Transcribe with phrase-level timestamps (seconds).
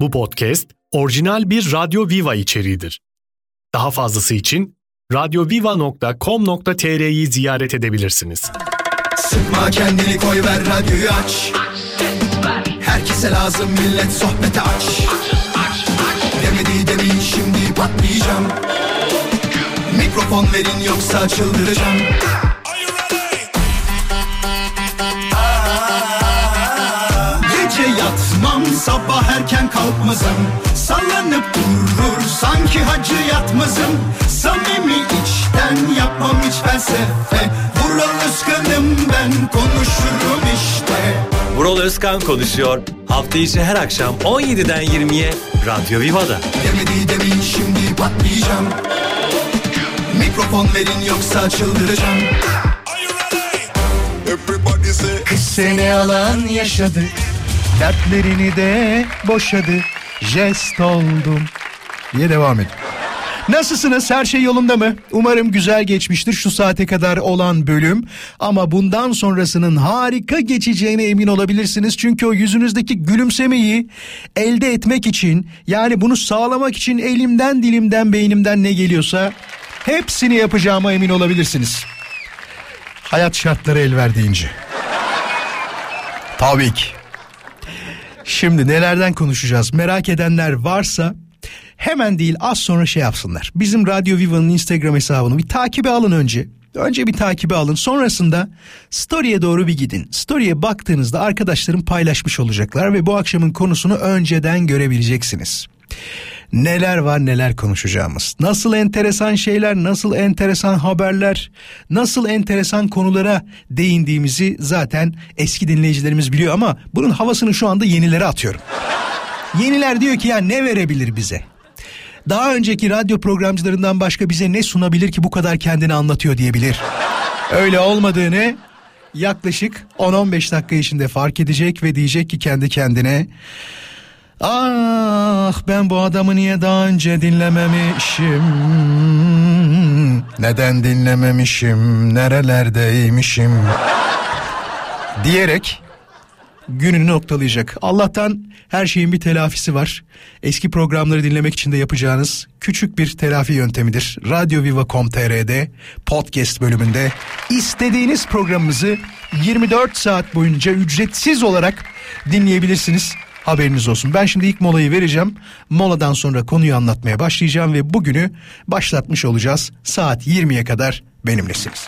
[0.00, 3.00] Bu podcast orijinal bir Radyo Viva içeriğidir.
[3.74, 4.76] Daha fazlası için
[5.12, 8.50] radyoviva.com.tr'yi ziyaret edebilirsiniz.
[9.16, 11.52] Sıkma kendini koy ver radyoyu aç.
[12.80, 15.00] Herkese lazım millet sohbete aç.
[16.42, 18.46] Demedi demin şimdi patlayacağım.
[19.98, 21.98] Mikrofon verin yoksa çıldıracağım.
[27.42, 29.09] Gece yatmam sabah
[29.40, 30.36] erken kalkmazım.
[30.74, 34.00] Sallanıp durur sanki hacı yatmazım.
[34.28, 37.50] Samimi içten yapmam hiç felsefe.
[37.82, 41.24] Vural Özkan'ım ben konuşurum işte.
[41.56, 42.82] Vural Özkan konuşuyor.
[43.08, 45.34] Hafta içi her akşam 17'den 20'ye
[45.66, 46.38] Radyo Viva'da.
[46.64, 48.68] Demedi demin şimdi patlayacağım.
[50.18, 52.18] Mikrofon verin yoksa çıldıracağım.
[55.24, 57.02] Kız seni alan yaşadı
[57.80, 59.80] Dertlerini de boşadı
[60.20, 61.42] Jest oldum
[62.16, 62.70] diye devam edin.
[63.48, 64.10] Nasılsınız?
[64.10, 64.96] Her şey yolunda mı?
[65.12, 68.04] Umarım güzel geçmiştir şu saate kadar olan bölüm.
[68.40, 71.96] Ama bundan sonrasının harika geçeceğine emin olabilirsiniz.
[71.96, 73.88] Çünkü o yüzünüzdeki gülümsemeyi
[74.36, 79.32] elde etmek için yani bunu sağlamak için elimden dilimden beynimden ne geliyorsa
[79.84, 81.84] hepsini yapacağıma emin olabilirsiniz.
[83.02, 84.50] Hayat şartları el verdiğince.
[86.38, 86.99] Tabii ki.
[88.24, 89.74] Şimdi nelerden konuşacağız?
[89.74, 91.14] Merak edenler varsa
[91.76, 93.52] hemen değil az sonra şey yapsınlar.
[93.54, 96.48] Bizim Radyo Viva'nın Instagram hesabını bir takibe alın önce.
[96.74, 97.74] Önce bir takibe alın.
[97.74, 98.48] Sonrasında
[98.90, 100.08] story'e doğru bir gidin.
[100.12, 105.66] Story'e baktığınızda arkadaşlarım paylaşmış olacaklar ve bu akşamın konusunu önceden görebileceksiniz.
[106.52, 108.36] Neler var neler konuşacağımız.
[108.40, 111.50] Nasıl enteresan şeyler, nasıl enteresan haberler,
[111.90, 118.60] nasıl enteresan konulara değindiğimizi zaten eski dinleyicilerimiz biliyor ama bunun havasını şu anda yenilere atıyorum.
[119.62, 121.40] Yeniler diyor ki ya ne verebilir bize?
[122.28, 126.80] Daha önceki radyo programcılarından başka bize ne sunabilir ki bu kadar kendini anlatıyor diyebilir.
[127.52, 128.56] Öyle olmadığını
[129.14, 133.26] yaklaşık 10-15 dakika içinde fark edecek ve diyecek ki kendi kendine
[134.40, 138.42] Ah ben bu adamı niye daha önce dinlememişim
[140.38, 143.52] Neden dinlememişim nerelerdeymişim
[145.24, 145.82] Diyerek
[146.68, 147.76] gününü noktalayacak.
[147.82, 150.04] Allah'tan her şeyin bir telafisi var.
[150.42, 154.18] Eski programları dinlemek için de yapacağınız küçük bir telafi yöntemidir.
[154.28, 155.70] Radyoviva.com.tr'de
[156.06, 157.12] podcast bölümünde
[157.50, 158.96] istediğiniz programımızı
[159.44, 161.84] 24 saat boyunca ücretsiz olarak
[162.32, 163.14] dinleyebilirsiniz.
[163.44, 164.14] Haberiniz olsun.
[164.14, 165.34] Ben şimdi ilk molayı vereceğim.
[165.70, 168.30] Moladan sonra konuyu anlatmaya başlayacağım ve bugünü
[168.68, 169.72] başlatmış olacağız.
[169.84, 171.86] Saat 20'ye kadar benimlesiniz.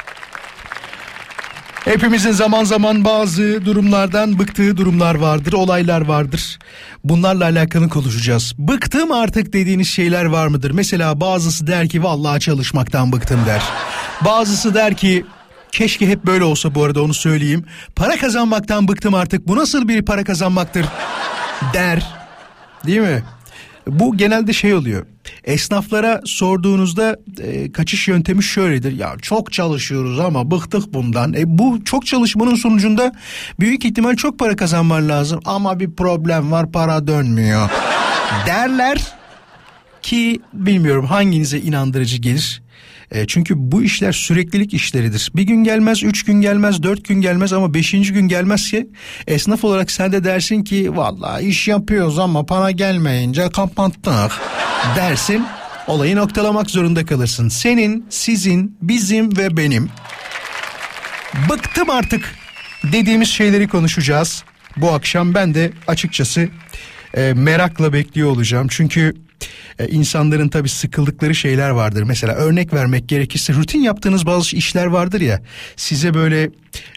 [1.84, 6.58] Hepimizin zaman zaman bazı durumlardan bıktığı durumlar vardır, olaylar vardır.
[7.04, 8.54] Bunlarla alakalı konuşacağız.
[8.58, 10.70] Bıktım artık dediğiniz şeyler var mıdır?
[10.70, 13.62] Mesela bazısı der ki vallahi çalışmaktan bıktım der.
[14.24, 15.24] Bazısı der ki
[15.72, 17.64] keşke hep böyle olsa bu arada onu söyleyeyim.
[17.96, 19.48] Para kazanmaktan bıktım artık.
[19.48, 20.86] Bu nasıl bir para kazanmaktır?
[21.74, 22.06] Der.
[22.86, 23.22] Değil mi?
[23.86, 25.06] Bu genelde şey oluyor.
[25.44, 28.98] Esnaflara sorduğunuzda e, kaçış yöntemi şöyledir.
[28.98, 31.34] Ya çok çalışıyoruz ama bıktık bundan.
[31.34, 33.12] E, bu çok çalışmanın sonucunda
[33.60, 35.40] büyük ihtimal çok para kazanman lazım.
[35.44, 37.70] Ama bir problem var para dönmüyor
[38.46, 39.12] derler
[40.02, 42.61] ki bilmiyorum hanginize inandırıcı gelir.
[43.12, 45.32] E, çünkü bu işler süreklilik işleridir.
[45.36, 48.86] Bir gün gelmez, üç gün gelmez, dört gün gelmez ama beşinci gün gelmezse
[49.26, 54.32] esnaf olarak sen de dersin ki vallahi iş yapıyoruz ama para gelmeyince kapattık
[54.96, 55.46] dersin.
[55.86, 57.48] Olayı noktalamak zorunda kalırsın.
[57.48, 59.90] Senin, sizin, bizim ve benim
[61.50, 62.34] bıktım artık
[62.92, 64.44] dediğimiz şeyleri konuşacağız.
[64.76, 66.48] Bu akşam ben de açıkçası
[67.14, 68.66] e, merakla bekliyor olacağım.
[68.70, 69.14] Çünkü
[69.78, 72.02] e, insanların tabii sıkıldıkları şeyler vardır.
[72.02, 75.42] Mesela örnek vermek gerekirse rutin yaptığınız bazı işler vardır ya
[75.76, 76.50] size böyle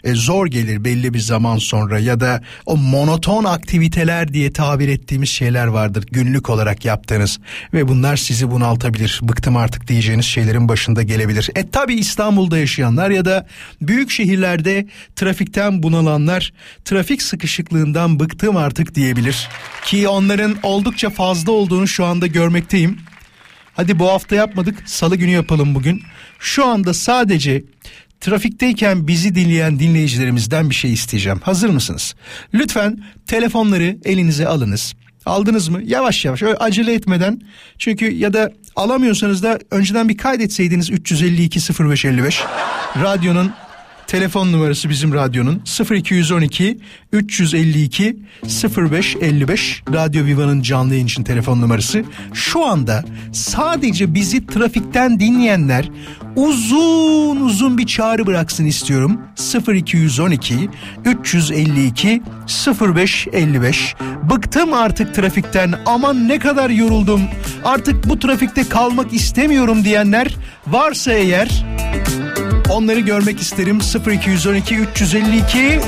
[0.04, 5.28] e, zor gelir belli bir zaman sonra ya da o monoton aktiviteler diye tabir ettiğimiz
[5.28, 7.38] şeyler vardır günlük olarak yaptığınız
[7.72, 9.20] ve bunlar sizi bunaltabilir.
[9.22, 11.50] Bıktım artık diyeceğiniz şeylerin başında gelebilir.
[11.54, 13.46] E tabi İstanbul'da yaşayanlar ya da
[13.82, 14.86] büyük şehirlerde
[15.16, 16.52] trafikten bunalanlar
[16.84, 19.48] trafik sıkışıklığından bıktım artık diyebilir.
[19.84, 22.98] Ki onların oldukça fazla olduğunu şu anda görmekteyim.
[23.74, 26.02] Hadi bu hafta yapmadık salı günü yapalım bugün.
[26.38, 27.64] Şu anda sadece
[28.20, 31.40] trafikteyken bizi dinleyen dinleyicilerimizden bir şey isteyeceğim.
[31.42, 32.14] Hazır mısınız?
[32.54, 34.94] Lütfen telefonları elinize alınız.
[35.26, 35.80] Aldınız mı?
[35.84, 37.40] Yavaş yavaş öyle acele etmeden.
[37.78, 42.42] Çünkü ya da alamıyorsanız da önceden bir kaydetseydiniz 352 0555
[43.02, 43.52] radyonun
[44.06, 45.62] telefon numarası bizim radyonun.
[45.90, 46.78] 0212
[47.12, 52.04] 352 0555 Radyo Viva'nın canlı yayın için telefon numarası.
[52.34, 55.90] Şu anda sadece bizi trafikten dinleyenler
[56.36, 59.20] uzun uzun bir çağrı bıraksın istiyorum.
[59.74, 60.70] 0212
[61.04, 62.22] 352
[62.80, 63.94] 0555
[64.30, 65.74] Bıktım artık trafikten.
[65.86, 67.20] Aman ne kadar yoruldum.
[67.64, 70.36] Artık bu trafikte kalmak istemiyorum diyenler
[70.66, 71.64] varsa eğer
[72.70, 75.80] onları görmek isterim 0212 352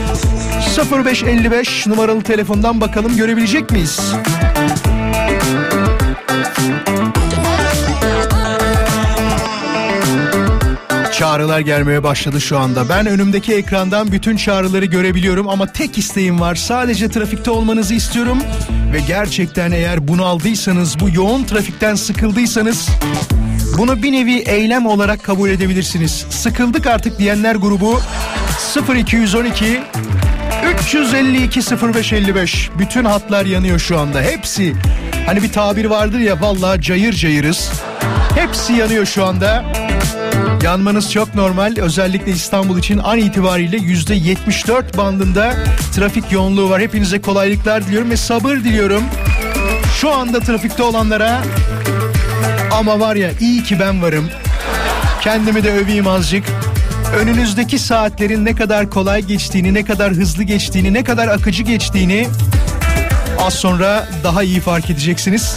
[1.05, 4.01] 0555 numaralı telefondan bakalım görebilecek miyiz?
[11.13, 12.89] Çağrılar gelmeye başladı şu anda.
[12.89, 16.55] Ben önümdeki ekrandan bütün çağrıları görebiliyorum ama tek isteğim var.
[16.55, 18.39] Sadece trafikte olmanızı istiyorum.
[18.93, 22.89] Ve gerçekten eğer bunu aldıysanız, bu yoğun trafikten sıkıldıysanız
[23.79, 26.27] bunu bir nevi eylem olarak kabul edebilirsiniz.
[26.31, 28.01] Sıkıldık artık diyenler grubu
[28.97, 29.83] 0212
[30.81, 34.75] 352 0555 bütün hatlar yanıyor şu anda hepsi
[35.27, 37.73] hani bir tabir vardır ya vallahi cayır cayırız
[38.35, 39.65] hepsi yanıyor şu anda
[40.63, 41.77] Yanmanız çok normal.
[41.77, 45.55] Özellikle İstanbul için an itibariyle yüzde 74 bandında
[45.95, 46.81] trafik yoğunluğu var.
[46.81, 49.03] Hepinize kolaylıklar diliyorum ve sabır diliyorum.
[50.01, 51.41] Şu anda trafikte olanlara
[52.73, 54.31] ama var ya iyi ki ben varım.
[55.21, 56.45] Kendimi de öveyim azıcık.
[57.21, 62.29] Önünüzdeki saatlerin ne kadar kolay geçtiğini, ne kadar hızlı geçtiğini, ne kadar akıcı geçtiğini
[63.39, 65.57] az sonra daha iyi fark edeceksiniz.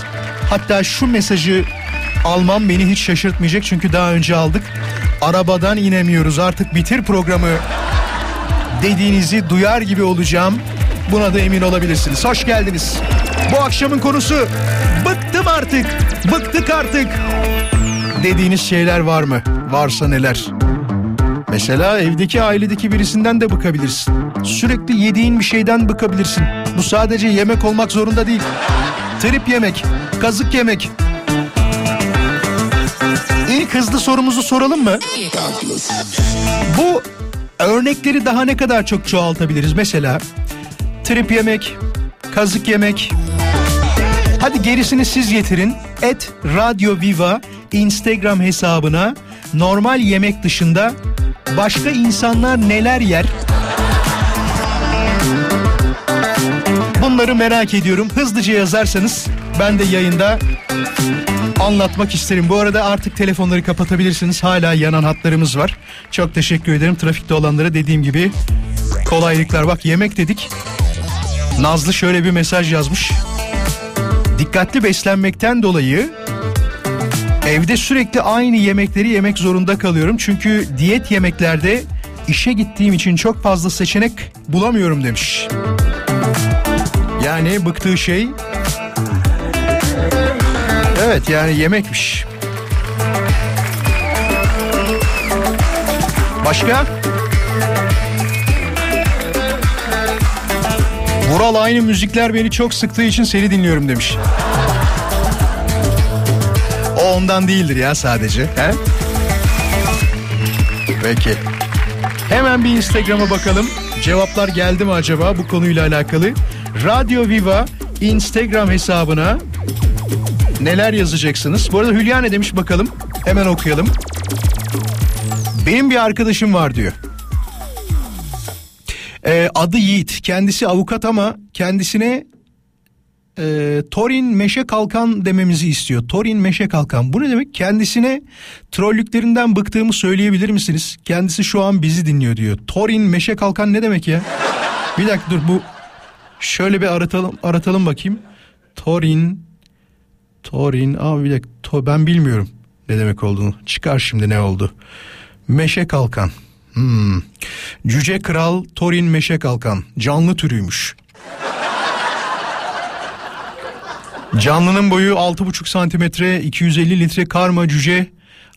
[0.50, 1.66] Hatta şu mesajı
[2.26, 4.64] almam beni hiç şaşırtmayacak çünkü daha önce aldık.
[5.22, 7.50] Arabadan inemiyoruz artık bitir programı
[8.84, 10.60] dediğinizi duyar gibi olacağım.
[11.12, 12.26] Buna da emin olabilirsiniz.
[12.26, 12.98] Hoş geldiniz.
[13.52, 14.48] Bu akşamın konusu
[15.42, 15.86] bıktım artık,
[16.32, 17.08] bıktık artık
[18.24, 19.42] dediğiniz şeyler var mı?
[19.72, 20.46] Varsa neler?
[21.50, 24.14] Mesela evdeki ailedeki birisinden de bıkabilirsin.
[24.44, 26.44] Sürekli yediğin bir şeyden bıkabilirsin.
[26.78, 28.42] Bu sadece yemek olmak zorunda değil.
[29.22, 29.84] Trip yemek,
[30.22, 30.90] kazık yemek,
[33.52, 35.00] İlk hızlı sorumuzu soralım mı?
[36.78, 37.02] Bu
[37.60, 39.74] örnekleri daha ne kadar çok çoğaltabiliriz?
[39.74, 40.18] Mesela
[41.04, 41.76] trip yemek,
[42.36, 43.12] kazık yemek.
[44.42, 45.76] Hadi gerisini siz getirin.
[46.02, 47.42] Et Radyo Viva
[47.72, 49.16] Instagram hesabına
[49.54, 50.94] normal yemek dışında
[51.58, 53.26] başka insanlar neler yer?
[57.02, 58.08] Bunları merak ediyorum.
[58.16, 59.28] Hızlıca yazarsanız
[59.60, 60.40] ben de yayında
[61.60, 62.50] anlatmak isterim.
[62.50, 64.44] Bu arada artık telefonları kapatabilirsiniz.
[64.44, 65.78] Hala yanan hatlarımız var.
[66.12, 68.32] Çok teşekkür ederim trafikte olanlara dediğim gibi
[69.10, 69.68] kolaylıklar.
[69.68, 70.50] Bak yemek dedik.
[71.60, 73.12] Nazlı şöyle bir mesaj yazmış.
[74.42, 76.10] Dikkatli beslenmekten dolayı
[77.48, 80.18] evde sürekli aynı yemekleri yemek zorunda kalıyorum.
[80.18, 81.84] Çünkü diyet yemeklerde
[82.28, 84.12] işe gittiğim için çok fazla seçenek
[84.48, 85.48] bulamıyorum demiş.
[87.26, 88.28] Yani bıktığı şey
[91.06, 92.26] Evet yani yemekmiş.
[96.46, 96.86] Başka?
[101.32, 104.16] Vural aynı müzikler beni çok sıktığı için seni dinliyorum demiş.
[107.02, 108.42] O ondan değildir ya sadece.
[108.44, 108.72] He?
[111.04, 111.34] Peki.
[112.30, 113.68] Hemen bir Instagram'a bakalım.
[114.04, 116.30] Cevaplar geldi mi acaba bu konuyla alakalı?
[116.86, 117.66] Radyo Viva
[118.02, 119.38] Instagram hesabına
[120.62, 121.72] neler yazacaksınız?
[121.72, 122.88] Bu arada Hülya ne demiş bakalım.
[123.26, 123.88] Hemen okuyalım.
[125.66, 126.94] Benim bir arkadaşım var diyor.
[129.26, 130.22] Ee, adı Yiğit.
[130.22, 132.26] Kendisi avukat ama kendisine
[133.40, 136.08] e, Torin Meşe Kalkan dememizi istiyor.
[136.08, 137.14] Torin Meşe Kalkan.
[137.14, 137.54] Bu ne demek?
[137.54, 138.22] Kendisine
[138.72, 140.98] trollüklerinden bıktığımı söyleyebilir misiniz?
[141.06, 142.58] Kendisi şu an bizi dinliyor diyor.
[142.68, 144.22] Torin Meşe Kalkan ne demek ya?
[144.98, 145.62] Bir dakika dur bu
[146.40, 148.20] şöyle bir aratalım aratalım bakayım.
[148.76, 149.46] Torin
[150.44, 152.50] Torin abi bir dakika to, ben bilmiyorum
[152.90, 153.56] ne demek olduğunu.
[153.66, 154.74] Çıkar şimdi ne oldu.
[155.48, 156.32] Meşe Kalkan.
[156.74, 157.22] Hmm.
[157.88, 159.84] Cüce Kral Torin Meşe Kalkan.
[160.00, 160.96] Canlı türüymüş.
[164.38, 168.08] Canlının boyu 6,5 santimetre 250 litre karma cüce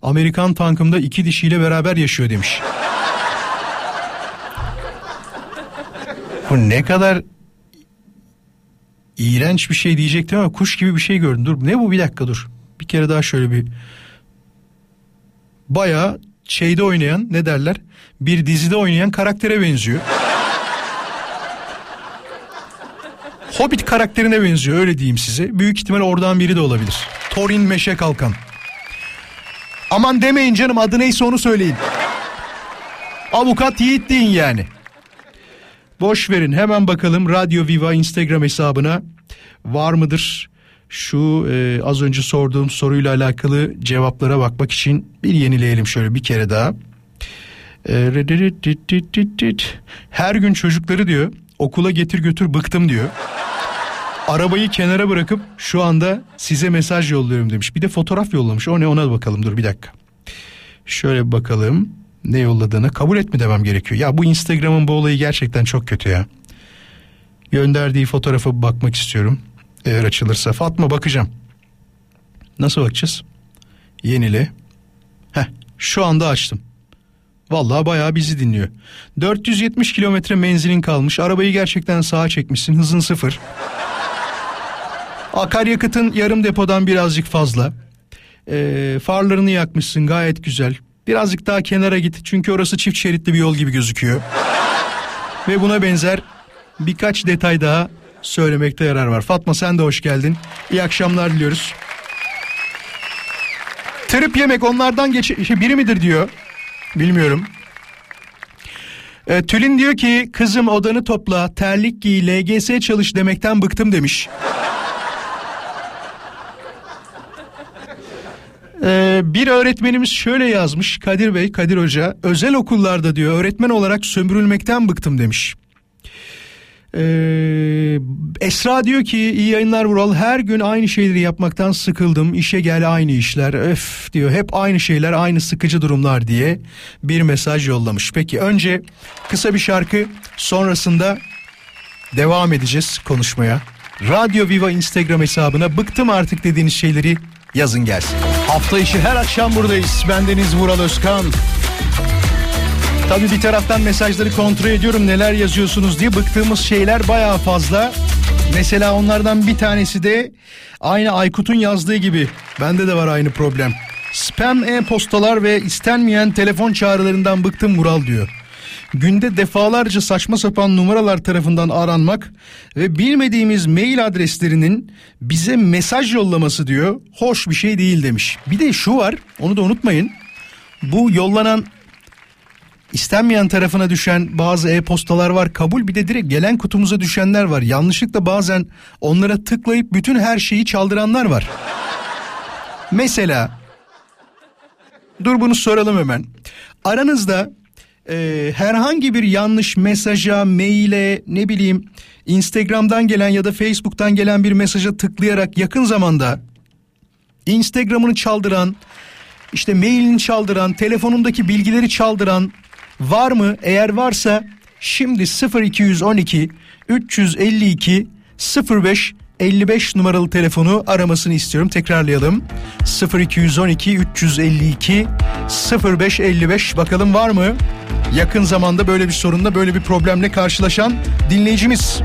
[0.02, 2.60] Amerikan tankımda iki dişiyle beraber yaşıyor demiş.
[6.50, 7.22] Bu ne kadar
[9.18, 11.46] iğrenç bir şey diyecektim ama kuş gibi bir şey gördüm.
[11.46, 12.48] Dur ne bu bir dakika dur.
[12.80, 13.66] Bir kere daha şöyle bir
[15.68, 17.76] baya şeyde oynayan ne derler
[18.20, 20.00] bir dizide oynayan karaktere benziyor.
[23.58, 25.58] Hobbit karakterine benziyor öyle diyeyim size.
[25.58, 26.96] Büyük ihtimal oradan biri de olabilir.
[27.30, 28.32] Thorin Meşe Kalkan.
[29.90, 31.74] Aman demeyin canım adı neyse onu söyleyin.
[33.32, 34.66] Avukat Yiğit deyin yani.
[36.00, 39.02] Boş verin hemen bakalım Radyo Viva Instagram hesabına
[39.64, 40.50] var mıdır?
[40.88, 46.50] Şu e, az önce sorduğum soruyla alakalı cevaplara bakmak için bir yenileyelim şöyle bir kere
[46.50, 46.72] daha.
[47.88, 48.24] E,
[50.10, 53.08] Her gün çocukları diyor okula getir götür bıktım diyor.
[54.28, 57.76] Arabayı kenara bırakıp şu anda size mesaj yolluyorum demiş.
[57.76, 58.68] Bir de fotoğraf yollamış.
[58.68, 59.90] O ne ona bakalım dur bir dakika.
[60.86, 61.88] Şöyle bakalım
[62.24, 64.00] ne yolladığını kabul etme demem gerekiyor.
[64.00, 66.26] Ya bu Instagram'ın bu olayı gerçekten çok kötü ya.
[67.50, 69.40] Gönderdiği fotoğrafa bakmak istiyorum.
[69.84, 70.52] Eğer açılırsa.
[70.52, 71.28] Fatma bakacağım.
[72.58, 73.22] Nasıl bakacağız?
[74.02, 74.52] Yenile.
[75.32, 75.44] Heh
[75.78, 76.60] şu anda açtım.
[77.50, 78.68] Vallahi bayağı bizi dinliyor.
[79.20, 81.20] 470 kilometre menzilin kalmış.
[81.20, 82.78] Arabayı gerçekten sağa çekmişsin.
[82.78, 83.40] Hızın sıfır.
[85.34, 87.72] Akaryakıtın yarım depodan birazcık fazla.
[88.50, 90.76] Ee, farlarını yakmışsın gayet güzel.
[91.06, 94.20] Birazcık daha kenara git çünkü orası çift şeritli bir yol gibi gözüküyor.
[95.48, 96.20] Ve buna benzer
[96.80, 97.88] birkaç detay daha
[98.22, 99.20] söylemekte yarar var.
[99.20, 100.36] Fatma sen de hoş geldin.
[100.70, 101.74] İyi akşamlar diliyoruz.
[104.08, 106.28] Trip yemek onlardan geç şey, biri midir diyor.
[106.96, 107.44] Bilmiyorum.
[109.26, 114.28] E, Tülin diyor ki kızım odanı topla terlik giy LGS çalış demekten bıktım demiş.
[118.86, 124.88] Ee, bir öğretmenimiz şöyle yazmış Kadir Bey, Kadir Hoca özel okullarda diyor öğretmen olarak sömürülmekten
[124.88, 125.54] bıktım demiş.
[126.96, 127.98] Ee,
[128.40, 133.12] Esra diyor ki iyi yayınlar Vural her gün aynı şeyleri yapmaktan sıkıldım işe gel aynı
[133.12, 136.60] işler öf diyor hep aynı şeyler aynı sıkıcı durumlar diye
[137.02, 138.12] bir mesaj yollamış.
[138.12, 138.82] Peki önce
[139.28, 141.18] kısa bir şarkı sonrasında
[142.16, 143.60] devam edeceğiz konuşmaya.
[144.00, 147.16] Radyo Viva Instagram hesabına bıktım artık dediğiniz şeyleri
[147.54, 148.16] yazın gelsin.
[148.46, 150.04] Hafta içi her akşam buradayız.
[150.08, 151.24] Bendeniz Vural Özkan.
[153.08, 157.92] Tabii bir taraftan mesajları kontrol ediyorum neler yazıyorsunuz diye bıktığımız şeyler bayağı fazla.
[158.54, 160.32] Mesela onlardan bir tanesi de
[160.80, 162.28] aynı Aykut'un yazdığı gibi.
[162.60, 163.72] Bende de var aynı problem.
[164.12, 168.28] Spam e-postalar ve istenmeyen telefon çağrılarından bıktım Vural diyor.
[168.94, 172.32] Günde defalarca saçma sapan numaralar tarafından aranmak
[172.76, 177.00] ve bilmediğimiz mail adreslerinin bize mesaj yollaması diyor.
[177.16, 178.38] Hoş bir şey değil demiş.
[178.46, 180.10] Bir de şu var onu da unutmayın.
[180.82, 181.64] Bu yollanan
[182.94, 187.62] istenmeyen tarafına düşen bazı e-postalar var kabul bir de direkt gelen kutumuza düşenler var.
[187.62, 188.66] Yanlışlıkla bazen
[189.00, 191.50] onlara tıklayıp bütün her şeyi çaldıranlar var.
[192.92, 193.58] Mesela
[195.24, 196.24] dur bunu soralım hemen.
[196.84, 197.50] Aranızda
[198.08, 201.84] e, herhangi bir yanlış mesaja, maile, ne bileyim
[202.26, 206.40] Instagram'dan gelen ya da Facebook'tan gelen bir mesaja tıklayarak yakın zamanda
[207.46, 208.76] Instagram'ını çaldıran,
[209.52, 212.52] işte mailini çaldıran, telefonundaki bilgileri çaldıran
[213.00, 213.56] var mı?
[213.62, 214.44] Eğer varsa
[214.80, 215.22] şimdi
[215.62, 216.50] 0212
[216.88, 218.06] 352
[218.70, 221.68] 05 55 numaralı telefonu aramasını istiyorum.
[221.68, 222.44] Tekrarlayalım.
[223.18, 225.06] 0212 352
[225.98, 227.44] 0555 bakalım var mı?
[228.14, 230.94] Yakın zamanda böyle bir sorunla böyle bir problemle karşılaşan
[231.30, 232.00] dinleyicimiz.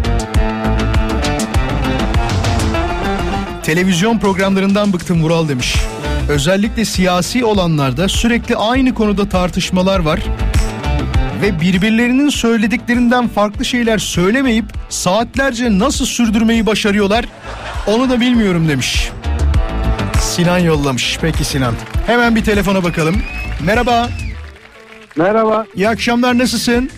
[3.63, 5.75] Televizyon programlarından bıktım Vural demiş.
[6.29, 10.19] Özellikle siyasi olanlarda sürekli aynı konuda tartışmalar var
[11.41, 17.25] ve birbirlerinin söylediklerinden farklı şeyler söylemeyip saatlerce nasıl sürdürmeyi başarıyorlar
[17.87, 19.11] onu da bilmiyorum demiş.
[20.21, 21.17] Sinan yollamış.
[21.21, 21.73] Peki Sinan.
[22.05, 23.15] Hemen bir telefona bakalım.
[23.65, 24.09] Merhaba.
[25.17, 25.65] Merhaba.
[25.75, 26.89] İyi akşamlar nasılsın?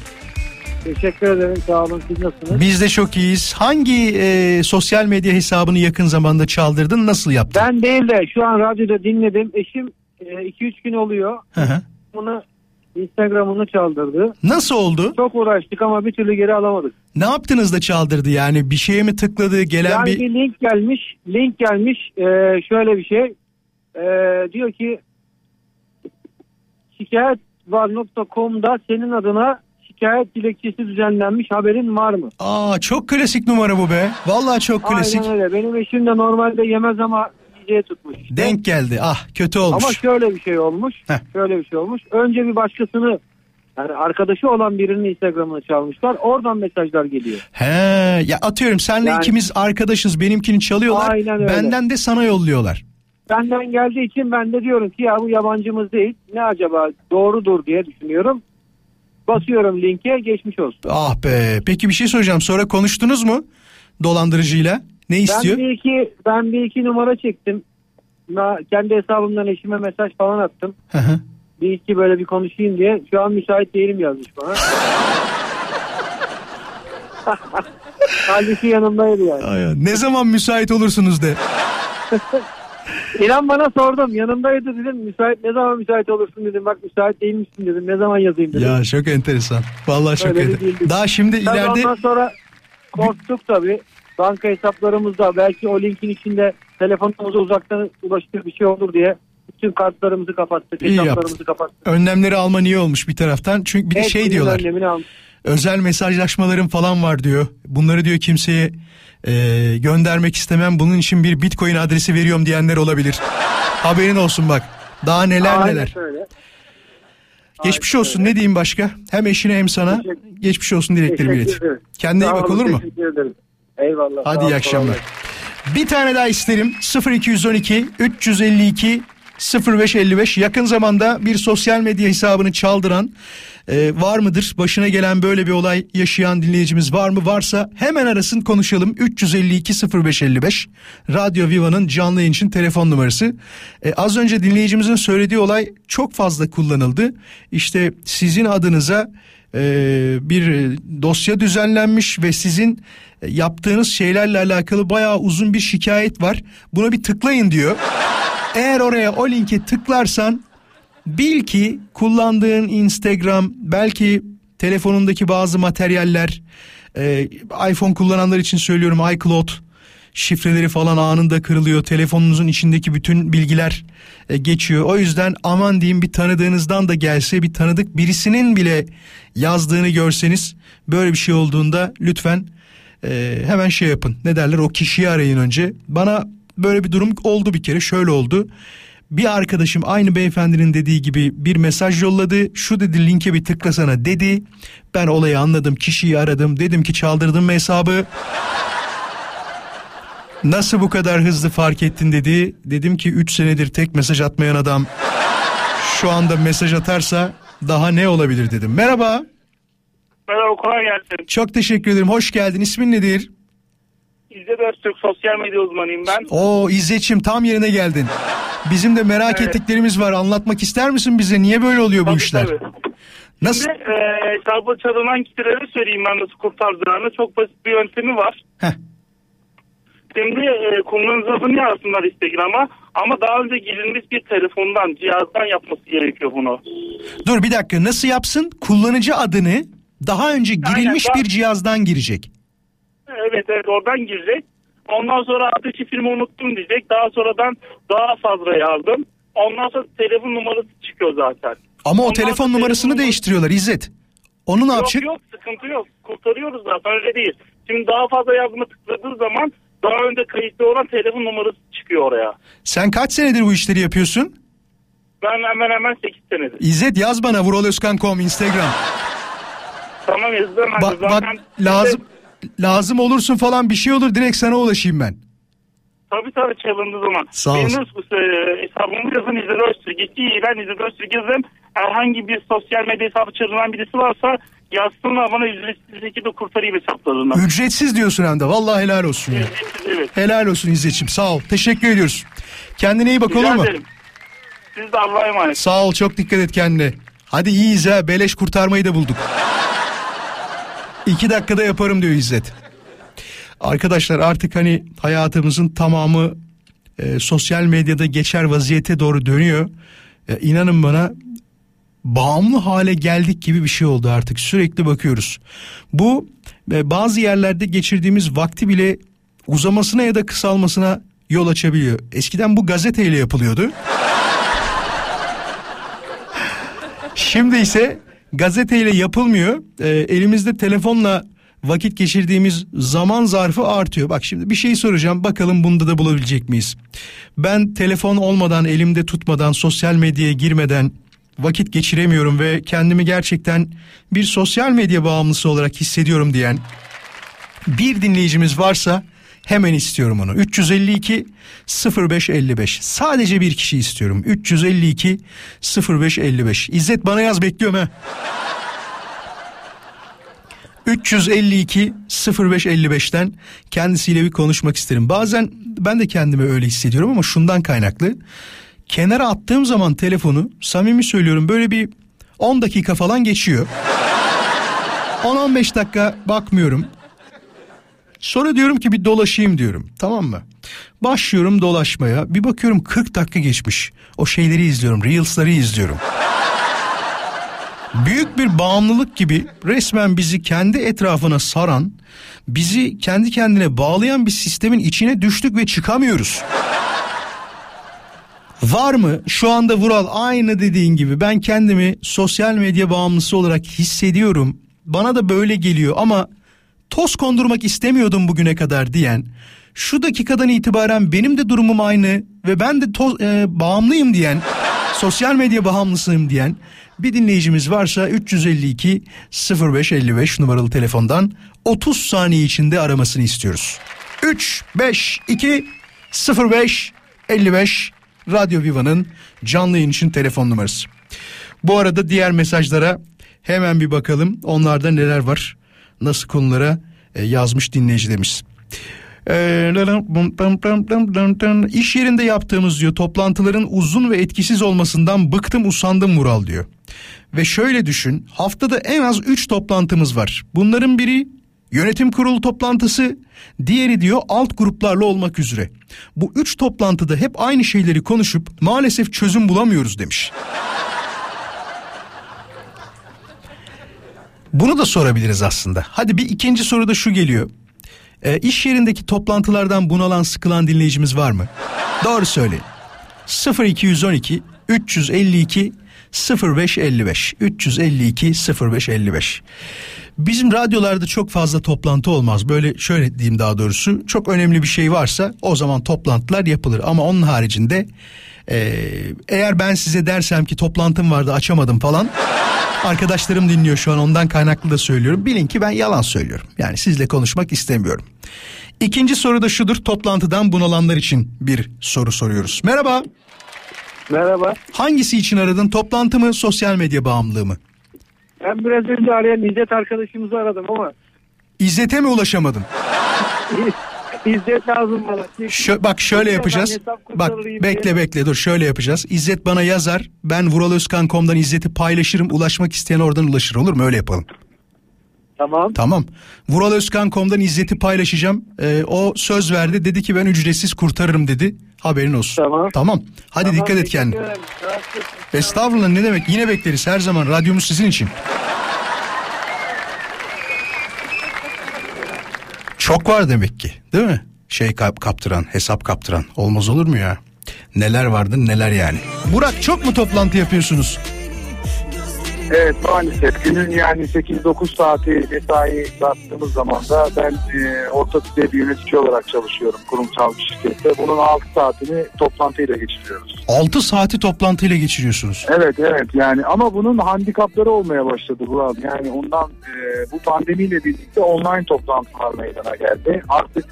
[0.84, 1.58] Teşekkür ederim.
[1.68, 2.02] Sağ olun.
[2.08, 2.62] Siz nasılsınız?
[2.62, 3.54] Biz de çok iyiyiz.
[3.54, 7.08] Hangi e, sosyal medya hesabını yakın zamanda çaldırdın?
[7.08, 7.62] Nasıl yaptın?
[7.66, 9.52] Ben değil de şu an radyoda dinledim.
[9.54, 11.38] Eşim 2-3 gün oluyor.
[11.52, 11.82] Hı hı.
[12.14, 12.44] Bunu
[12.96, 14.34] Instagram'ını çaldırdı.
[14.44, 15.14] Nasıl oldu?
[15.16, 16.94] Çok uğraştık ama bir türlü geri alamadık.
[17.16, 18.70] Ne yaptınız da çaldırdı yani?
[18.72, 19.62] Bir şeye mi tıkladı?
[19.64, 20.20] Gelen Yani bir...
[20.20, 21.16] bir link gelmiş.
[21.28, 22.12] Link gelmiş.
[22.18, 22.22] Ee,
[22.70, 23.34] şöyle bir şey.
[23.96, 25.00] Ee, diyor ki
[26.98, 32.30] şikayet var.com'da senin adına şikayet dilekçesi düzenlenmiş haberin var mı?
[32.40, 34.10] Aa çok klasik numara bu be.
[34.28, 35.22] Vallahi çok klasik.
[35.22, 35.54] Aynen öyle.
[35.54, 37.30] Benim eşim de normalde yemez ama
[37.62, 38.18] yiyeceği tutmuş.
[38.30, 39.00] Denk geldi.
[39.01, 39.84] Ah kötü olmuş.
[39.84, 40.96] Ama şöyle bir şey olmuş.
[41.08, 41.20] Heh.
[41.34, 42.01] Şöyle bir şey olmuş.
[42.12, 43.20] Önce bir başkasını
[43.77, 46.15] yani arkadaşı olan birinin Instagram'ını çalmışlar.
[46.20, 47.50] Oradan mesajlar geliyor.
[47.51, 47.65] He
[48.25, 51.12] ya atıyorum senle Yani- ikimiz arkadaşız benimkini çalıyorlar.
[51.12, 51.48] Aynen öyle.
[51.48, 52.86] Benden de sana yolluyorlar.
[53.30, 56.13] Benden geldiği için ben de diyorum ki ya bu yabancımız değil.
[56.34, 58.41] Ne acaba doğrudur diye düşünüyorum.
[59.27, 60.82] Basıyorum linke geçmiş olsun.
[60.89, 61.60] Ah be.
[61.65, 62.41] Peki bir şey soracağım.
[62.41, 63.46] Sonra konuştunuz mu
[64.03, 64.82] dolandırıcıyla?
[65.12, 65.58] Ne istiyor?
[65.58, 67.63] Ben bir iki ben bir iki numara çektim.
[68.30, 70.75] Na, kendi hesabımdan eşime mesaj falan attım.
[70.91, 71.20] Hı hı.
[71.62, 73.01] bir iki böyle bir konuşayım diye.
[73.12, 74.53] Şu an müsait değilim yazmış bana.
[78.27, 79.44] Halbuki yanımdaydı yani.
[79.44, 81.34] Ay, ne zaman müsait olursunuz de.
[83.20, 84.15] İnan bana sordum.
[84.15, 84.98] Yanımdaydı dedim.
[84.98, 86.65] Müsait ne zaman müsait olursun dedim.
[86.65, 87.88] Bak müsait değil misin dedim.
[87.88, 88.68] Ne zaman yazayım dedim.
[88.68, 89.63] Ya çok enteresan.
[89.88, 90.89] Vallahi çok enteresan.
[90.89, 92.32] Daha şimdi Tabii ileride Ondan sonra
[92.91, 93.82] korktuk tabii.
[94.22, 99.16] Banka hesaplarımızda belki o linkin içinde telefonumuza uzaktan ulaştığı bir şey olur diye
[99.54, 100.82] bütün kartlarımızı kapattık.
[100.82, 101.46] İyi hesaplarımızı yaptın.
[101.46, 101.88] kapattık.
[101.88, 103.63] önlemleri alman iyi olmuş bir taraftan.
[103.63, 104.62] Çünkü bir de şey diyorlar.
[105.44, 107.48] özel mesajlaşmalarım falan var diyor.
[107.68, 108.72] Bunları diyor kimseye
[109.24, 109.34] e,
[109.78, 110.80] göndermek istemem.
[110.80, 113.20] Bunun için bir bitcoin adresi veriyorum diyenler olabilir.
[113.84, 114.63] Haberin olsun bak.
[115.06, 115.94] Daha neler Aynen neler.
[115.98, 116.28] öyle.
[117.63, 118.30] Geçmiş Aynen olsun öyle.
[118.30, 118.92] ne diyeyim başka?
[119.12, 121.60] Hem eşine hem sana Teşekkür- geçmiş olsun dileklerimi ilet.
[121.98, 122.80] Kendine iyi bak olur mu?
[122.80, 123.36] Teşekkür ederim.
[123.82, 124.22] Eyvallah.
[124.26, 124.98] Hadi iyi akşamlar.
[125.76, 126.74] Bir tane daha isterim.
[127.12, 129.02] 0212 352
[129.68, 133.12] 0555 yakın zamanda bir sosyal medya hesabını çaldıran
[133.68, 134.56] e, var mıdır?
[134.58, 137.26] Başına gelen böyle bir olay yaşayan dinleyicimiz var mı?
[137.26, 138.96] Varsa hemen arasın konuşalım.
[138.98, 139.74] 352
[140.04, 140.68] 0555
[141.10, 143.36] Radyo Viva'nın canlı yayın için telefon numarası.
[143.86, 147.14] E, az önce dinleyicimizin söylediği olay çok fazla kullanıldı.
[147.52, 149.12] İşte sizin adınıza
[149.56, 149.60] e,
[150.22, 152.82] bir dosya düzenlenmiş ve sizin
[153.28, 156.44] yaptığınız şeylerle alakalı bayağı uzun bir şikayet var.
[156.74, 157.75] Buna bir tıklayın diyor.
[158.56, 160.44] Eğer oraya o linke tıklarsan
[161.08, 164.24] bil ki kullandığın Instagram belki
[164.60, 166.42] telefonundaki bazı materyaller
[166.98, 167.30] e,
[167.72, 169.50] iPhone kullananlar için söylüyorum iCloud
[170.13, 171.84] şifreleri falan anında kırılıyor.
[171.84, 173.86] Telefonunuzun içindeki bütün bilgiler
[174.30, 174.86] e, geçiyor.
[174.86, 178.86] O yüzden aman diyeyim bir tanıdığınızdan da gelse bir tanıdık birisinin bile
[179.36, 180.56] yazdığını görseniz
[180.88, 182.46] böyle bir şey olduğunda lütfen
[183.03, 184.17] e, hemen şey yapın.
[184.25, 185.74] Ne derler o kişiyi arayın önce.
[185.88, 186.27] Bana
[186.58, 188.48] böyle bir durum oldu bir kere şöyle oldu.
[189.12, 192.55] Bir arkadaşım aynı beyefendinin dediği gibi bir mesaj yolladı.
[192.55, 194.43] Şu dedi linke bir tıklasana dedi.
[194.93, 196.60] Ben olayı anladım kişiyi aradım.
[196.60, 198.05] Dedim ki çaldırdım mı hesabı.
[200.43, 202.55] Nasıl bu kadar hızlı fark ettin dedi.
[202.65, 204.85] Dedim ki 3 senedir tek mesaj atmayan adam
[206.01, 207.33] şu anda mesaj atarsa
[207.68, 208.74] daha ne olabilir dedim.
[208.74, 209.22] Merhaba.
[210.27, 211.25] Merhaba kolay gelsin.
[211.27, 212.10] Çok teşekkür ederim.
[212.10, 212.62] Hoş geldin.
[212.62, 213.29] İsmin nedir?
[214.29, 216.25] İzzet Öztürk sosyal medya uzmanıyım ben.
[216.29, 218.05] Oo İzzet'ciğim tam yerine geldin.
[218.72, 219.55] Bizim de merak Evet.
[219.55, 220.12] ettiklerimiz var.
[220.14, 221.42] Anlatmak ister misin bize?
[221.42, 222.46] Niye böyle oluyor bu Tabii, işler?
[222.48, 222.60] tabii.
[223.42, 223.62] Nasıl?
[223.72, 223.96] Şimdi e,
[224.31, 227.12] hesabı çalınan kişilere söyleyeyim ben nasıl kurtardığını.
[227.18, 228.44] Çok basit bir yöntemi var.
[228.57, 228.72] Heh.
[230.18, 236.31] Şimdi e, kullanıcı adını yazsınlar Instagram'a ama daha önce girilmiş bir telefondan, cihazdan yapması gerekiyor
[236.36, 236.62] bunu.
[237.27, 237.84] Dur bir dakika.
[237.84, 238.50] Nasıl yapsın?
[238.62, 239.64] Kullanıcı adını
[240.07, 242.31] daha önce girilmiş Aynen, bir cihazdan girecek.
[243.07, 244.46] Evet evet oradan girecek.
[244.87, 246.90] Ondan sonra adı şifremi unuttum diyecek.
[246.90, 247.57] Daha sonradan
[247.90, 249.05] daha fazla yazdım.
[249.35, 251.55] Ondan sonra telefon numarası çıkıyor zaten.
[251.85, 253.92] Ama o Ondan telefon numarasını telefon değiştiriyorlar İzzet.
[254.46, 255.03] Onu ne yapacak?
[255.03, 255.87] Yok yok sıkıntı yok.
[256.03, 257.33] Kurtarıyoruz zaten öyle değil.
[257.68, 259.51] Şimdi daha fazla yazma tıkladığı zaman
[259.83, 262.33] daha önce kayıtlı olan telefon numarası çıkıyor oraya.
[262.64, 264.35] Sen kaç senedir bu işleri yapıyorsun?
[265.24, 266.57] Ben hemen hemen 8 senedir.
[266.59, 268.72] İzzet yaz bana vuraloskan.com Instagram.
[270.12, 270.58] Tamam ben de.
[270.82, 272.02] Bak, bak zaten lazım
[272.60, 275.16] lazım olursun falan bir şey olur direkt sana ulaşayım ben.
[276.10, 277.28] Tabii tabii çalındığı zaman.
[277.32, 277.86] Sağ Benim olsun.
[278.12, 278.18] e,
[278.64, 280.00] hesabımı yazın İzzet Öztürk.
[280.00, 281.44] İki ben İzzet Öztürk yazın.
[281.74, 284.38] Herhangi bir sosyal medya hesabı çalınan birisi varsa
[284.72, 287.40] yazsınlar bana ücretsiz şekilde kurtarayım hesaplarından.
[287.46, 288.46] Ücretsiz diyorsun hem de.
[288.46, 289.40] Vallahi helal olsun ya.
[289.40, 290.18] Ücretsiz evet.
[290.18, 291.40] Helal olsun İzzet'ciğim sağ ol.
[291.50, 292.26] Teşekkür ediyoruz.
[292.78, 293.64] Kendine iyi bak Rica olur mu?
[293.64, 293.84] ederim.
[294.76, 295.58] Siz de Allah'a emanet.
[295.58, 296.94] Sağ ol çok dikkat et kendine.
[297.26, 299.18] Hadi iyiyiz ha beleş kurtarmayı da bulduk.
[301.05, 302.53] İki dakikada yaparım diyor İzzet.
[303.59, 306.33] Arkadaşlar artık hani hayatımızın tamamı
[307.00, 309.70] e, sosyal medyada geçer vaziyete doğru dönüyor.
[310.29, 311.11] E, inanın bana
[312.03, 315.40] bağımlı hale geldik gibi bir şey oldu artık sürekli bakıyoruz.
[315.94, 316.29] Bu
[316.72, 318.98] e, bazı yerlerde geçirdiğimiz vakti bile
[319.48, 322.00] uzamasına ya da kısalmasına yol açabiliyor.
[322.11, 323.72] Eskiden bu gazeteyle yapılıyordu.
[327.16, 328.00] Şimdi ise
[328.33, 329.63] gazeteyle yapılmıyor.
[329.79, 331.24] Ee, elimizde telefonla
[331.63, 334.09] vakit geçirdiğimiz zaman zarfı artıyor.
[334.09, 335.24] Bak şimdi bir şey soracağım.
[335.24, 336.75] Bakalım bunda da bulabilecek miyiz?
[337.37, 340.91] Ben telefon olmadan, elimde tutmadan, sosyal medyaya girmeden
[341.39, 343.67] vakit geçiremiyorum ve kendimi gerçekten
[344.13, 346.57] bir sosyal medya bağımlısı olarak hissediyorum diyen
[347.67, 349.03] bir dinleyicimiz varsa
[349.46, 350.34] hemen istiyorum onu.
[350.34, 351.25] 352
[351.98, 352.80] 0555.
[352.82, 354.24] Sadece bir kişi istiyorum.
[354.25, 355.20] 352
[355.90, 356.70] 0555.
[356.70, 357.90] İzzet bana yaz bekliyorum ha.
[360.86, 363.34] 352 0555'ten
[363.72, 365.10] kendisiyle bir konuşmak isterim.
[365.10, 368.16] Bazen ben de kendimi öyle hissediyorum ama şundan kaynaklı.
[368.88, 371.90] kenara attığım zaman telefonu samimi söylüyorum böyle bir
[372.40, 373.68] 10 dakika falan geçiyor.
[375.24, 376.86] 10-15 dakika bakmıyorum.
[378.22, 379.90] Sonra diyorum ki bir dolaşayım diyorum.
[380.00, 380.42] Tamam mı?
[381.01, 382.34] Başlıyorum dolaşmaya.
[382.34, 383.92] Bir bakıyorum 40 dakika geçmiş.
[384.18, 385.03] O şeyleri izliyorum.
[385.03, 385.98] Reels'ları izliyorum.
[388.05, 391.92] Büyük bir bağımlılık gibi resmen bizi kendi etrafına saran,
[392.48, 396.42] bizi kendi kendine bağlayan bir sistemin içine düştük ve çıkamıyoruz.
[398.64, 404.57] Var mı şu anda Vural aynı dediğin gibi ben kendimi sosyal medya bağımlısı olarak hissediyorum.
[404.86, 406.27] Bana da böyle geliyor ama
[406.92, 409.25] toz kondurmak istemiyordum bugüne kadar diyen
[409.74, 414.42] şu dakikadan itibaren benim de durumum aynı ve ben de toz, e, bağımlıyım diyen
[414.94, 416.56] sosyal medya bağımlısıyım diyen
[417.00, 419.04] bir dinleyicimiz varsa 352
[419.51, 421.32] 0555 numaralı telefondan
[421.66, 423.77] 30 saniye içinde aramasını istiyoruz.
[424.24, 425.66] 3 5 2
[426.51, 426.92] 05
[427.30, 427.92] 55
[428.32, 429.08] Radyo Viva'nın
[429.44, 430.88] canlı yayın için telefon numarası.
[431.64, 433.00] Bu arada diğer mesajlara
[433.42, 434.40] hemen bir bakalım.
[434.44, 435.58] Onlarda neler var?
[436.01, 436.79] Nasıl konulara
[437.16, 438.44] e, yazmış dinleyicilerimiz.
[439.29, 439.72] Ee,
[441.68, 446.66] iş yerinde yaptığımız diyor toplantıların uzun ve etkisiz olmasından bıktım usandım Mural diyor.
[447.33, 450.44] Ve şöyle düşün haftada en az 3 toplantımız var.
[450.55, 451.27] Bunların biri
[451.72, 453.18] yönetim kurulu toplantısı
[453.66, 455.70] diğeri diyor alt gruplarla olmak üzere.
[456.16, 460.31] Bu 3 toplantıda hep aynı şeyleri konuşup maalesef çözüm bulamıyoruz demiş.
[464.53, 465.85] Bunu da sorabiliriz aslında.
[465.90, 467.50] Hadi bir ikinci soru da şu geliyor.
[468.24, 471.48] E, iş yerindeki toplantılardan bunalan sıkılan dinleyicimiz var mı?
[472.03, 472.64] Doğru söyleyin.
[473.66, 475.74] 0212 352
[476.44, 479.42] 0555 352 0555
[480.18, 482.50] Bizim radyolarda çok fazla toplantı olmaz.
[482.50, 484.08] Böyle şöyle diyeyim daha doğrusu.
[484.08, 486.82] Çok önemli bir şey varsa o zaman toplantılar yapılır.
[486.84, 487.88] Ama onun haricinde
[488.52, 488.80] e,
[489.30, 492.10] eğer ben size dersem ki toplantım vardı açamadım falan
[492.84, 495.26] Arkadaşlarım dinliyor şu an ondan kaynaklı da söylüyorum.
[495.26, 496.48] Bilin ki ben yalan söylüyorum.
[496.58, 498.06] Yani sizle konuşmak istemiyorum.
[498.80, 499.76] İkinci soru da şudur.
[499.76, 502.62] Toplantıdan bunalanlar için bir soru soruyoruz.
[502.64, 503.04] Merhaba.
[504.10, 504.54] Merhaba.
[504.72, 505.70] Hangisi için aradın?
[505.70, 507.58] Toplantı mı, sosyal medya bağımlılığı mı?
[508.44, 510.92] Ben biraz önce arayan İzzet arkadaşımızı aradım ama
[511.60, 512.64] İzzet'e mi ulaşamadın?
[514.25, 515.22] İzzet lazım bana.
[515.48, 516.77] Şö- bak şöyle yapacağız.
[517.16, 519.06] Bak bekle bekle dur şöyle yapacağız.
[519.10, 520.10] İzzet bana yazar.
[520.24, 522.27] Ben vuralözkan.com'dan İzzet'i paylaşırım.
[522.32, 523.84] Ulaşmak isteyen oradan ulaşır olur mu?
[523.84, 524.25] Öyle yapalım.
[525.38, 525.74] Tamam.
[525.74, 526.06] Tamam.
[526.50, 528.46] Vuralözkan.com'dan İzzet'i paylaşacağım.
[528.62, 529.86] Ee, o söz verdi.
[529.86, 531.56] Dedi ki ben ücretsiz kurtarırım dedi.
[531.82, 532.44] Haberin olsun.
[532.44, 532.70] Tamam.
[532.74, 533.01] Tamam.
[533.30, 534.16] Hadi Tamam, dikkat et kendine.
[534.22, 534.42] ederim.
[535.33, 536.29] Estağfurullah ne demek?
[536.29, 537.27] Yine bekleriz her zaman.
[537.27, 538.09] Radyomuz sizin için.
[542.77, 544.25] Çok var demek ki değil mi?
[544.50, 546.25] Şey kap kaptıran, hesap kaptıran.
[546.35, 547.17] Olmaz olur mu ya?
[547.75, 548.98] Neler vardı neler yani.
[549.25, 551.00] Burak çok mu toplantı yapıyorsunuz?
[552.53, 558.59] Evet maalesef günün yani 8-9 saati mesai yaptığımız zaman da ben e, orta düzey bir
[558.59, 560.94] yönetici olarak çalışıyorum kurumsal bir şirkette.
[560.98, 563.46] Bunun 6 saatini toplantıyla geçiriyoruz.
[563.48, 565.46] 6 saati toplantıyla geçiriyorsunuz.
[565.50, 568.83] Evet evet yani ama bunun handikapları olmaya başladı Burak.
[568.83, 573.22] Yani ondan e, bu pandemiyle birlikte online toplantılar meydana geldi.
[573.29, 573.66] Artık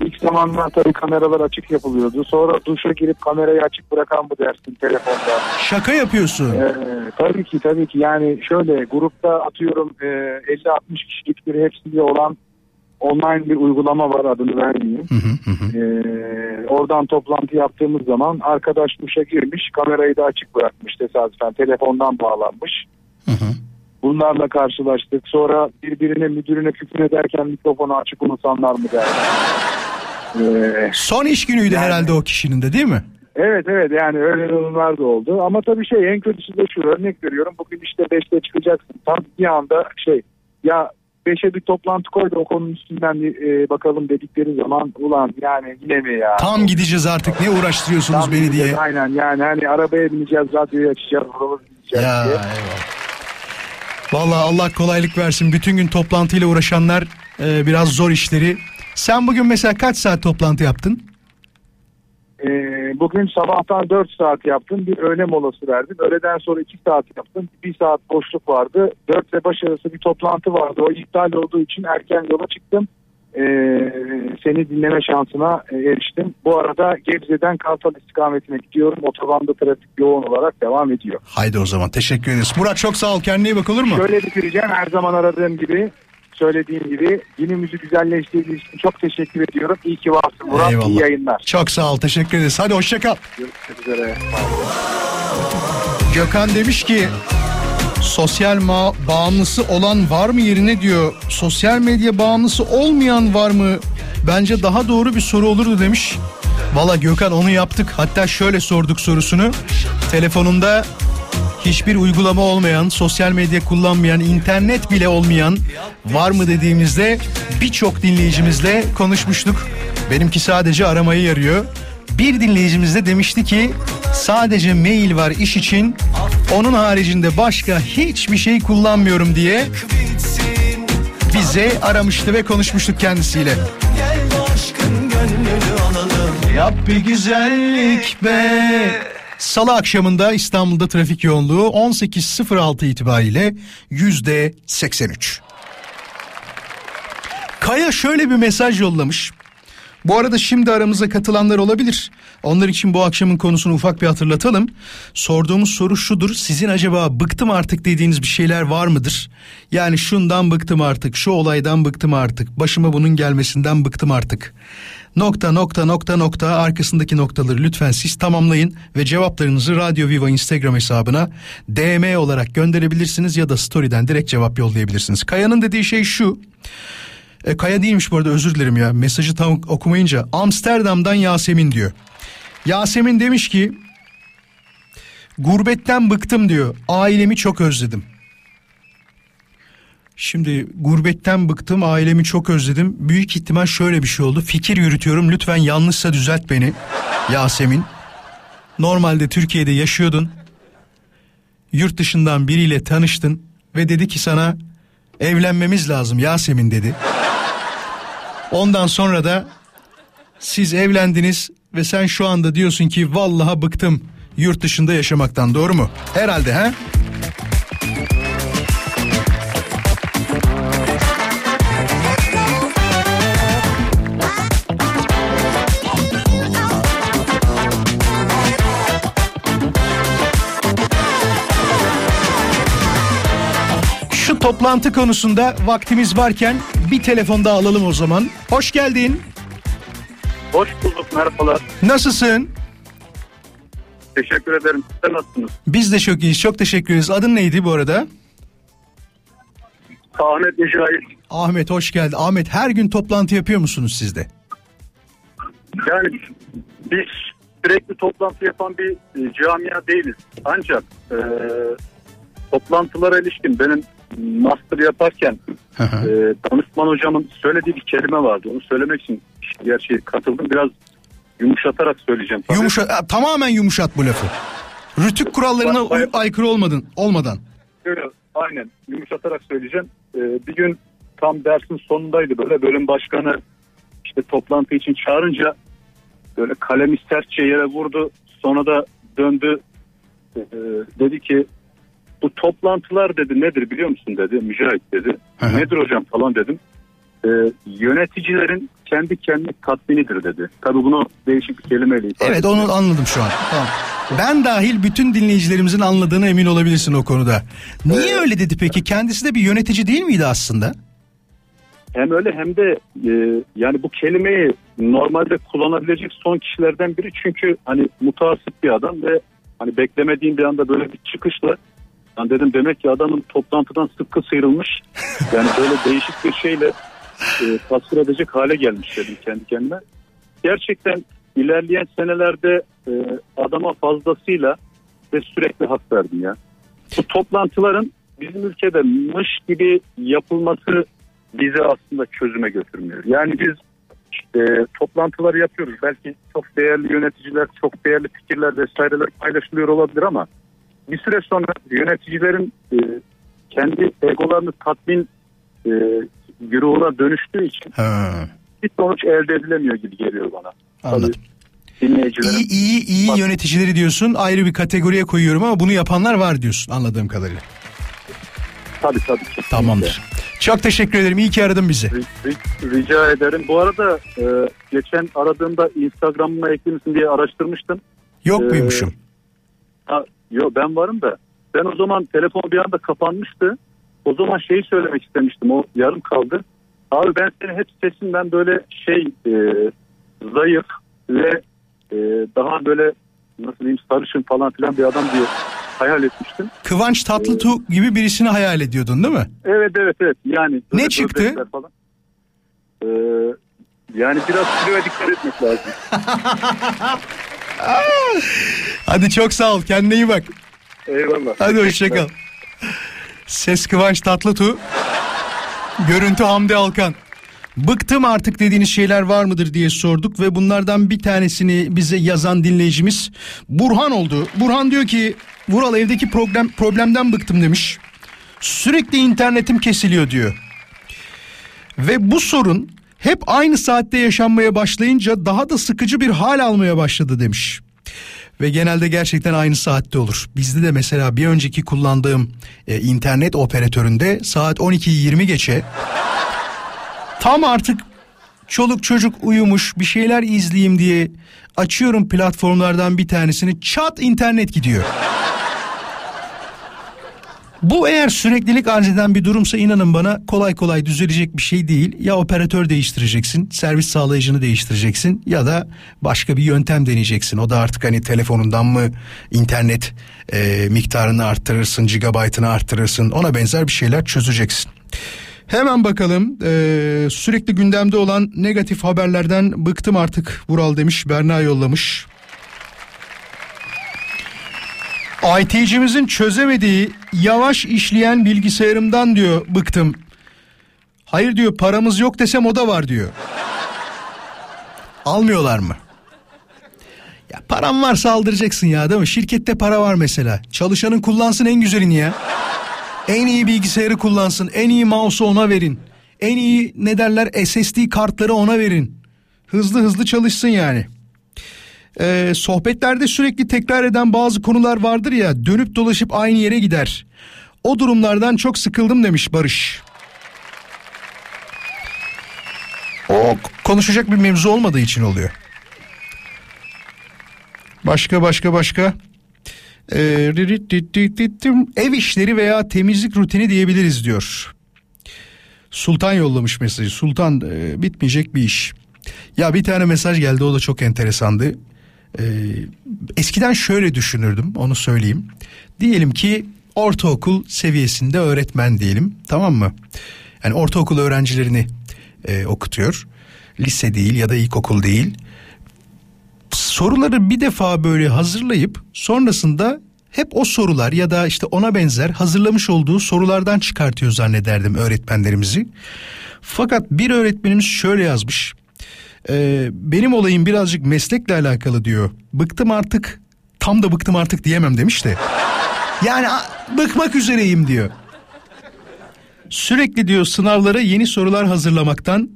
[0.00, 2.24] ilk zamanlar tabii kameralar açık yapılıyordu.
[2.24, 5.40] Sonra duşa girip kamerayı açık bırakan mı dersin telefonda?
[5.58, 6.54] Şaka yapıyorsun.
[6.54, 6.74] Ee,
[7.18, 12.36] tabii ki tabii ki yani şöyle grupta atıyorum e, 50-60 kişilik bir hepsiyle olan
[13.00, 15.06] online bir uygulama var adını vermeyeyim.
[15.08, 15.78] Hı hı hı.
[15.78, 22.84] Ee, oradan toplantı yaptığımız zaman arkadaş duşa girmiş kamerayı da açık bırakmış tesadüfen telefondan bağlanmış.
[23.24, 23.50] Hı hı.
[24.02, 25.28] Bunlarla karşılaştık.
[25.28, 29.06] Sonra birbirine müdürüne küfür ederken mikrofonu açık unutanlar mı der.
[30.40, 33.02] Ee, Son iş günüydü Yani- herhalde o kişinin de değil mi?
[33.36, 35.42] Evet evet yani öyle durumlar da oldu.
[35.42, 37.54] Ama tabii şey en kötüsü de şu örnek veriyorum.
[37.58, 38.94] Bugün işte 5'te çıkacaksın.
[39.06, 40.22] Tam bir anda şey
[40.64, 40.90] ya
[41.26, 45.76] 5'e bir toplantı koy da o konunun üstünden bir e, bakalım dedikleri zaman ulan yani
[45.82, 46.36] yine mi ya?
[46.36, 48.76] Tam gideceğiz artık ne uğraştırıyorsunuz Tam beni gideceğiz, diye.
[48.80, 52.34] Aynen yani hani arabaya bineceğiz radyoyu açacağız buraları dinleyeceğiz Ya diye.
[52.34, 52.86] eyvallah.
[54.12, 55.52] Vallahi Allah kolaylık versin.
[55.52, 57.04] Bütün gün toplantıyla uğraşanlar
[57.40, 58.56] e, biraz zor işleri.
[58.96, 61.00] Sen bugün mesela kaç saat toplantı yaptın?
[62.44, 62.48] E,
[63.00, 65.96] bugün sabahtan 4 saat yaptım bir öğle molası verdim.
[65.98, 67.48] Öğleden sonra 2 saat yaptım.
[67.64, 68.90] 1 saat boşluk vardı.
[69.08, 70.82] 4 ile baş arası bir toplantı vardı.
[70.88, 72.88] O iptal olduğu için erken yola çıktım.
[73.34, 73.42] E,
[74.44, 76.34] seni dinleme şansına e, eriştim.
[76.44, 78.98] Bu arada Gebze'den Kartal istikametine gidiyorum.
[79.02, 81.20] Otobanda trafik yoğun olarak devam ediyor.
[81.24, 82.52] Haydi o zaman teşekkür ederiz.
[82.58, 83.96] Murat çok sağ ol kendine iyi bak olur mu?
[83.96, 85.90] Şöyle bitireceğim her zaman aradığım gibi.
[86.36, 89.76] Söylediğim gibi günümüzü güzelleştirdiği için çok teşekkür ediyorum.
[89.84, 90.70] İyi ki varsın Murat.
[90.72, 90.88] Eyvallah.
[90.88, 91.42] İyi yayınlar.
[91.46, 92.58] Çok sağ ol teşekkür ederiz.
[92.58, 93.16] Hadi hoşça kal.
[93.38, 94.14] Görüşmek üzere.
[96.14, 97.08] Gökhan demiş ki
[98.02, 101.14] sosyal ma- bağımlısı olan var mı yerine diyor.
[101.28, 103.76] Sosyal medya bağımlısı olmayan var mı?
[104.26, 106.16] Bence daha doğru bir soru olurdu demiş.
[106.74, 107.92] Valla Gökhan onu yaptık.
[107.96, 109.50] Hatta şöyle sorduk sorusunu.
[110.10, 110.84] Telefonunda
[111.66, 115.58] hiçbir uygulama olmayan, sosyal medya kullanmayan, internet bile olmayan
[116.06, 117.18] var mı dediğimizde
[117.60, 119.66] birçok dinleyicimizle konuşmuştuk.
[120.10, 121.64] Benimki sadece aramayı yarıyor.
[122.10, 123.70] Bir dinleyicimiz de demişti ki
[124.14, 125.96] sadece mail var iş için.
[126.54, 129.64] Onun haricinde başka hiçbir şey kullanmıyorum diye
[131.34, 133.54] bize aramıştı ve konuşmuştuk kendisiyle.
[136.56, 139.16] Yap bir güzellik be.
[139.38, 143.54] Salı akşamında İstanbul'da trafik yoğunluğu 18.06 itibariyle
[143.90, 145.40] yüzde 83.
[147.60, 149.32] Kaya şöyle bir mesaj yollamış.
[150.04, 152.10] Bu arada şimdi aramıza katılanlar olabilir.
[152.42, 154.68] Onlar için bu akşamın konusunu ufak bir hatırlatalım.
[155.14, 156.34] Sorduğumuz soru şudur.
[156.34, 159.30] Sizin acaba bıktım artık dediğiniz bir şeyler var mıdır?
[159.72, 164.54] Yani şundan bıktım artık, şu olaydan bıktım artık, başıma bunun gelmesinden bıktım artık.
[165.16, 171.30] Nokta nokta nokta nokta arkasındaki noktaları lütfen siz tamamlayın ve cevaplarınızı Radyo Viva Instagram hesabına
[171.68, 175.24] DM olarak gönderebilirsiniz ya da story'den direkt cevap yollayabilirsiniz.
[175.24, 176.38] Kaya'nın dediği şey şu.
[177.44, 178.92] E, Kaya değilmiş bu arada özür dilerim ya.
[178.92, 180.28] Mesajı tam okumayınca.
[180.32, 181.92] Amsterdam'dan Yasemin diyor.
[182.66, 183.72] Yasemin demiş ki
[185.38, 186.76] gurbetten bıktım diyor.
[186.88, 188.04] Ailemi çok özledim.
[190.18, 192.96] Şimdi gurbetten bıktım ailemi çok özledim.
[192.98, 194.40] Büyük ihtimal şöyle bir şey oldu.
[194.40, 196.72] Fikir yürütüyorum lütfen yanlışsa düzelt beni
[197.32, 197.84] Yasemin.
[198.78, 200.30] Normalde Türkiye'de yaşıyordun.
[201.72, 203.42] Yurt dışından biriyle tanıştın
[203.76, 204.56] ve dedi ki sana
[205.20, 206.94] evlenmemiz lazım Yasemin dedi.
[208.50, 209.48] Ondan sonra da
[210.38, 214.02] siz evlendiniz ve sen şu anda diyorsun ki vallaha bıktım
[214.36, 215.90] yurt dışında yaşamaktan doğru mu?
[216.14, 216.72] Herhalde ha?
[216.72, 217.05] Şu
[234.46, 236.56] toplantı konusunda vaktimiz varken
[236.90, 238.28] bir telefon daha alalım o zaman.
[238.50, 239.20] Hoş geldin.
[240.52, 241.60] Hoş bulduk merhabalar.
[241.82, 242.48] Nasılsın?
[244.14, 244.84] Teşekkür ederim.
[245.04, 245.50] Siz nasılsınız?
[245.66, 246.40] Biz de çok iyiyiz.
[246.40, 247.10] Çok teşekkür ederiz.
[247.10, 248.06] Adın neydi bu arada?
[250.18, 251.18] Ahmet Mücahit.
[251.30, 252.16] Ahmet hoş geldin.
[252.18, 254.26] Ahmet her gün toplantı yapıyor musunuz siz de?
[255.88, 256.20] Yani
[256.90, 257.06] biz
[257.64, 260.16] sürekli toplantı yapan bir e, camia değiliz.
[260.44, 261.16] Ancak e,
[262.50, 263.82] toplantılara ilişkin benim
[264.18, 265.38] master yaparken
[265.76, 266.10] Hı hı.
[266.10, 268.48] e, danışman hocamın söylediği bir kelime vardı.
[268.52, 269.22] Onu söylemek için
[269.64, 270.50] gerçi katıldım.
[270.50, 270.70] Biraz
[271.40, 272.42] yumuşatarak söyleyeceğim.
[272.48, 272.58] tabii.
[272.58, 274.26] Yumuşa tamamen yumuşat bu lafı.
[274.98, 277.38] Rütük kurallarına Bak- aykırı olmadın olmadan.
[277.84, 278.00] Şöyle,
[278.34, 279.86] aynen yumuşatarak söyleyeceğim.
[280.14, 280.78] Ee, bir gün
[281.16, 283.40] tam dersin sonundaydı böyle bölüm başkanı
[284.04, 285.54] işte toplantı için çağırınca
[286.36, 288.10] böyle kalemi sertçe yere vurdu.
[288.42, 288.86] Sonra da
[289.18, 289.60] döndü
[290.36, 290.40] Ee,
[290.98, 291.46] dedi ki
[292.22, 295.16] bu toplantılar dedi nedir biliyor musun dedi Mücahit dedi.
[295.42, 296.58] Nedir hocam falan dedim.
[297.24, 297.28] Ee,
[297.66, 300.50] yöneticilerin kendi kendine tatminidir dedi.
[300.62, 303.28] Tabii bunu değişik bir kelimeyle ifade Evet onu anladım şu an.
[303.50, 303.66] Tamam.
[304.18, 307.42] Ben dahil bütün dinleyicilerimizin anladığına emin olabilirsin o konuda.
[307.86, 308.84] Niye öyle dedi peki?
[308.84, 310.72] Kendisi de bir yönetici değil miydi aslında?
[311.94, 317.88] Hem öyle hem de e, yani bu kelimeyi normalde kullanabilecek son kişilerden biri çünkü hani
[318.00, 319.20] mutasip bir adam ve
[319.58, 321.56] hani beklemediğim bir anda böyle bir çıkışla
[322.18, 324.68] ben dedim demek ki adamın toplantıdan sıkkı sıyrılmış
[325.34, 326.72] yani böyle değişik bir şeyle
[327.42, 329.80] e, tasvir edecek hale gelmiş dedim kendi kendime.
[330.42, 331.04] Gerçekten
[331.36, 332.92] ilerleyen senelerde e,
[333.36, 334.56] adama fazlasıyla
[335.12, 336.34] ve sürekli hak verdim ya.
[336.98, 340.84] Bu toplantıların bizim ülkede mış gibi yapılması
[341.34, 343.04] bizi aslında çözüme götürmüyor.
[343.06, 343.54] Yani biz
[344.36, 345.74] e, toplantıları yapıyoruz.
[345.82, 350.26] Belki çok değerli yöneticiler, çok değerli fikirler vesaireler paylaşılıyor olabilir ama
[350.90, 352.76] bir süre sonra yöneticilerin e,
[353.50, 355.08] kendi egolarını tatmin
[355.66, 355.70] e,
[356.40, 358.12] güruhuna dönüştüğü için Ha,
[358.62, 360.52] bir sonuç elde edilemiyor gibi geliyor bana.
[360.82, 361.10] anladım.
[361.12, 361.26] Tabii.
[361.80, 366.72] İyi iyi iyi Bak- yöneticileri diyorsun ayrı bir kategoriye koyuyorum ama bunu yapanlar var diyorsun
[366.72, 367.40] anladığım kadarıyla.
[368.82, 369.18] Tabii tabii.
[369.18, 369.42] kesinlikle.
[369.50, 370.02] Tamamdır.
[370.40, 371.18] Çok teşekkür ederim.
[371.18, 371.86] İyi ki aradın bizi.
[371.86, 373.44] Ri- ri- Rica ederim.
[373.48, 374.24] Bu arada e,
[374.72, 377.80] geçen aradığımda Instagram'ıma eklemişsin diye araştırmıştım.
[378.24, 378.92] Yok Ee, muymuşum?
[380.26, 381.16] Ha, yo ben varım da
[381.54, 383.58] ben o zaman telefon bir anda kapanmıştı.
[384.04, 385.50] o zaman şeyi söylemek istemiştim.
[385.50, 386.40] O yarım kaldı.
[386.90, 389.32] Abi ben seni hep sesinden böyle şey e,
[390.34, 390.66] zayıf
[391.10, 391.30] ve
[391.92, 391.96] e,
[392.36, 392.92] daha böyle
[393.38, 395.24] nasıl diyeyim sarışın falan filan bir adam diye
[395.78, 396.50] hayal etmiştim.
[396.64, 399.26] Kıvanç Tatlıtuğ gibi birisini hayal ediyordun değil mi?
[399.44, 400.62] Evet evet evet yani.
[400.72, 401.48] Ne çıktı?
[401.52, 401.70] Falan.
[402.82, 402.88] E,
[403.94, 404.46] yani biraz
[404.84, 405.72] dikkat etmek lazım.
[408.86, 410.22] Hadi çok sağ ol kendine iyi bak.
[410.86, 411.34] Eyvallah.
[411.38, 412.08] Hadi hoşçakal.
[413.26, 414.58] Ses Kıvanç Tatlıtuğ.
[415.88, 416.94] Görüntü Hamdi Alkan.
[417.56, 423.10] Bıktım artık dediğiniz şeyler var mıdır diye sorduk ve bunlardan bir tanesini bize yazan dinleyicimiz
[423.48, 424.28] Burhan oldu.
[424.34, 425.16] Burhan diyor ki
[425.48, 427.78] Vural evdeki problem problemden bıktım demiş.
[428.40, 430.42] Sürekli internetim kesiliyor diyor.
[431.78, 437.20] Ve bu sorun hep aynı saatte yaşanmaya başlayınca daha da sıkıcı bir hal almaya başladı
[437.20, 437.60] demiş.
[438.40, 440.26] Ve genelde gerçekten aynı saatte olur.
[440.36, 442.32] Bizde de mesela bir önceki kullandığım
[442.66, 445.62] e, internet operatöründe saat 12'yi 20 geçe
[447.20, 447.80] tam artık
[448.48, 451.10] çoluk çocuk uyumuş bir şeyler izleyeyim diye
[451.56, 454.84] açıyorum platformlardan bir tanesini çat internet gidiyor.
[457.70, 461.96] Bu eğer süreklilik arz eden bir durumsa inanın bana kolay kolay düzelecek bir şey değil.
[462.00, 465.68] Ya operatör değiştireceksin, servis sağlayıcını değiştireceksin ya da
[466.02, 467.38] başka bir yöntem deneyeceksin.
[467.38, 468.90] O da artık hani telefonundan mı
[469.30, 469.94] internet
[470.32, 474.70] e, miktarını arttırırsın, gigabaytını arttırırsın ona benzer bir şeyler çözeceksin.
[475.46, 482.06] Hemen bakalım e, sürekli gündemde olan negatif haberlerden bıktım artık Vural demiş Berna yollamış.
[485.40, 489.94] IT'cimizin çözemediği yavaş işleyen bilgisayarımdan diyor bıktım.
[491.04, 493.08] Hayır diyor paramız yok desem o da var diyor.
[495.04, 495.76] Almıyorlar mı?
[497.32, 499.06] Ya param varsa aldıracaksın ya değil mi?
[499.06, 500.42] Şirkette para var mesela.
[500.50, 502.14] Çalışanın kullansın en güzelini ya.
[503.08, 504.50] En iyi bilgisayarı kullansın.
[504.54, 505.80] En iyi mouse'u ona verin.
[506.20, 508.98] En iyi ne derler SSD kartları ona verin.
[509.46, 510.86] Hızlı hızlı çalışsın yani.
[512.00, 517.06] Ee, sohbetlerde sürekli tekrar eden bazı konular vardır ya dönüp dolaşıp aynı yere gider.
[517.64, 519.80] O durumlardan çok sıkıldım demiş Barış.
[523.08, 525.30] O konuşacak bir mevzu olmadığı için oluyor.
[527.84, 528.94] Başka başka başka.
[529.92, 530.32] Ee,
[531.76, 534.54] ev işleri veya temizlik rutini diyebiliriz diyor.
[535.70, 536.90] Sultan yollamış mesajı.
[536.90, 538.72] Sultan e, bitmeyecek bir iş.
[539.36, 541.58] Ya bir tane mesaj geldi o da çok enteresandı.
[542.18, 542.24] Ee,
[543.16, 545.26] eskiden şöyle düşünürdüm onu söyleyeyim.
[545.80, 549.74] Diyelim ki ortaokul seviyesinde öğretmen diyelim tamam mı?
[550.44, 551.66] Yani ortaokul öğrencilerini
[552.24, 553.08] e, okutuyor.
[553.60, 555.14] Lise değil ya da ilkokul değil.
[556.50, 562.70] Soruları bir defa böyle hazırlayıp sonrasında hep o sorular ya da işte ona benzer hazırlamış
[562.70, 565.66] olduğu sorulardan çıkartıyor zannederdim öğretmenlerimizi.
[566.40, 568.54] Fakat bir öğretmenimiz şöyle yazmış.
[569.28, 572.10] Ee, benim olayım birazcık meslekle alakalı diyor.
[572.32, 573.20] Bıktım artık
[573.60, 575.16] tam da bıktım artık diyemem demiş de.
[576.04, 576.26] Yani
[576.78, 577.90] bıkmak üzereyim diyor.
[579.50, 582.30] Sürekli diyor sınavlara yeni sorular hazırlamaktan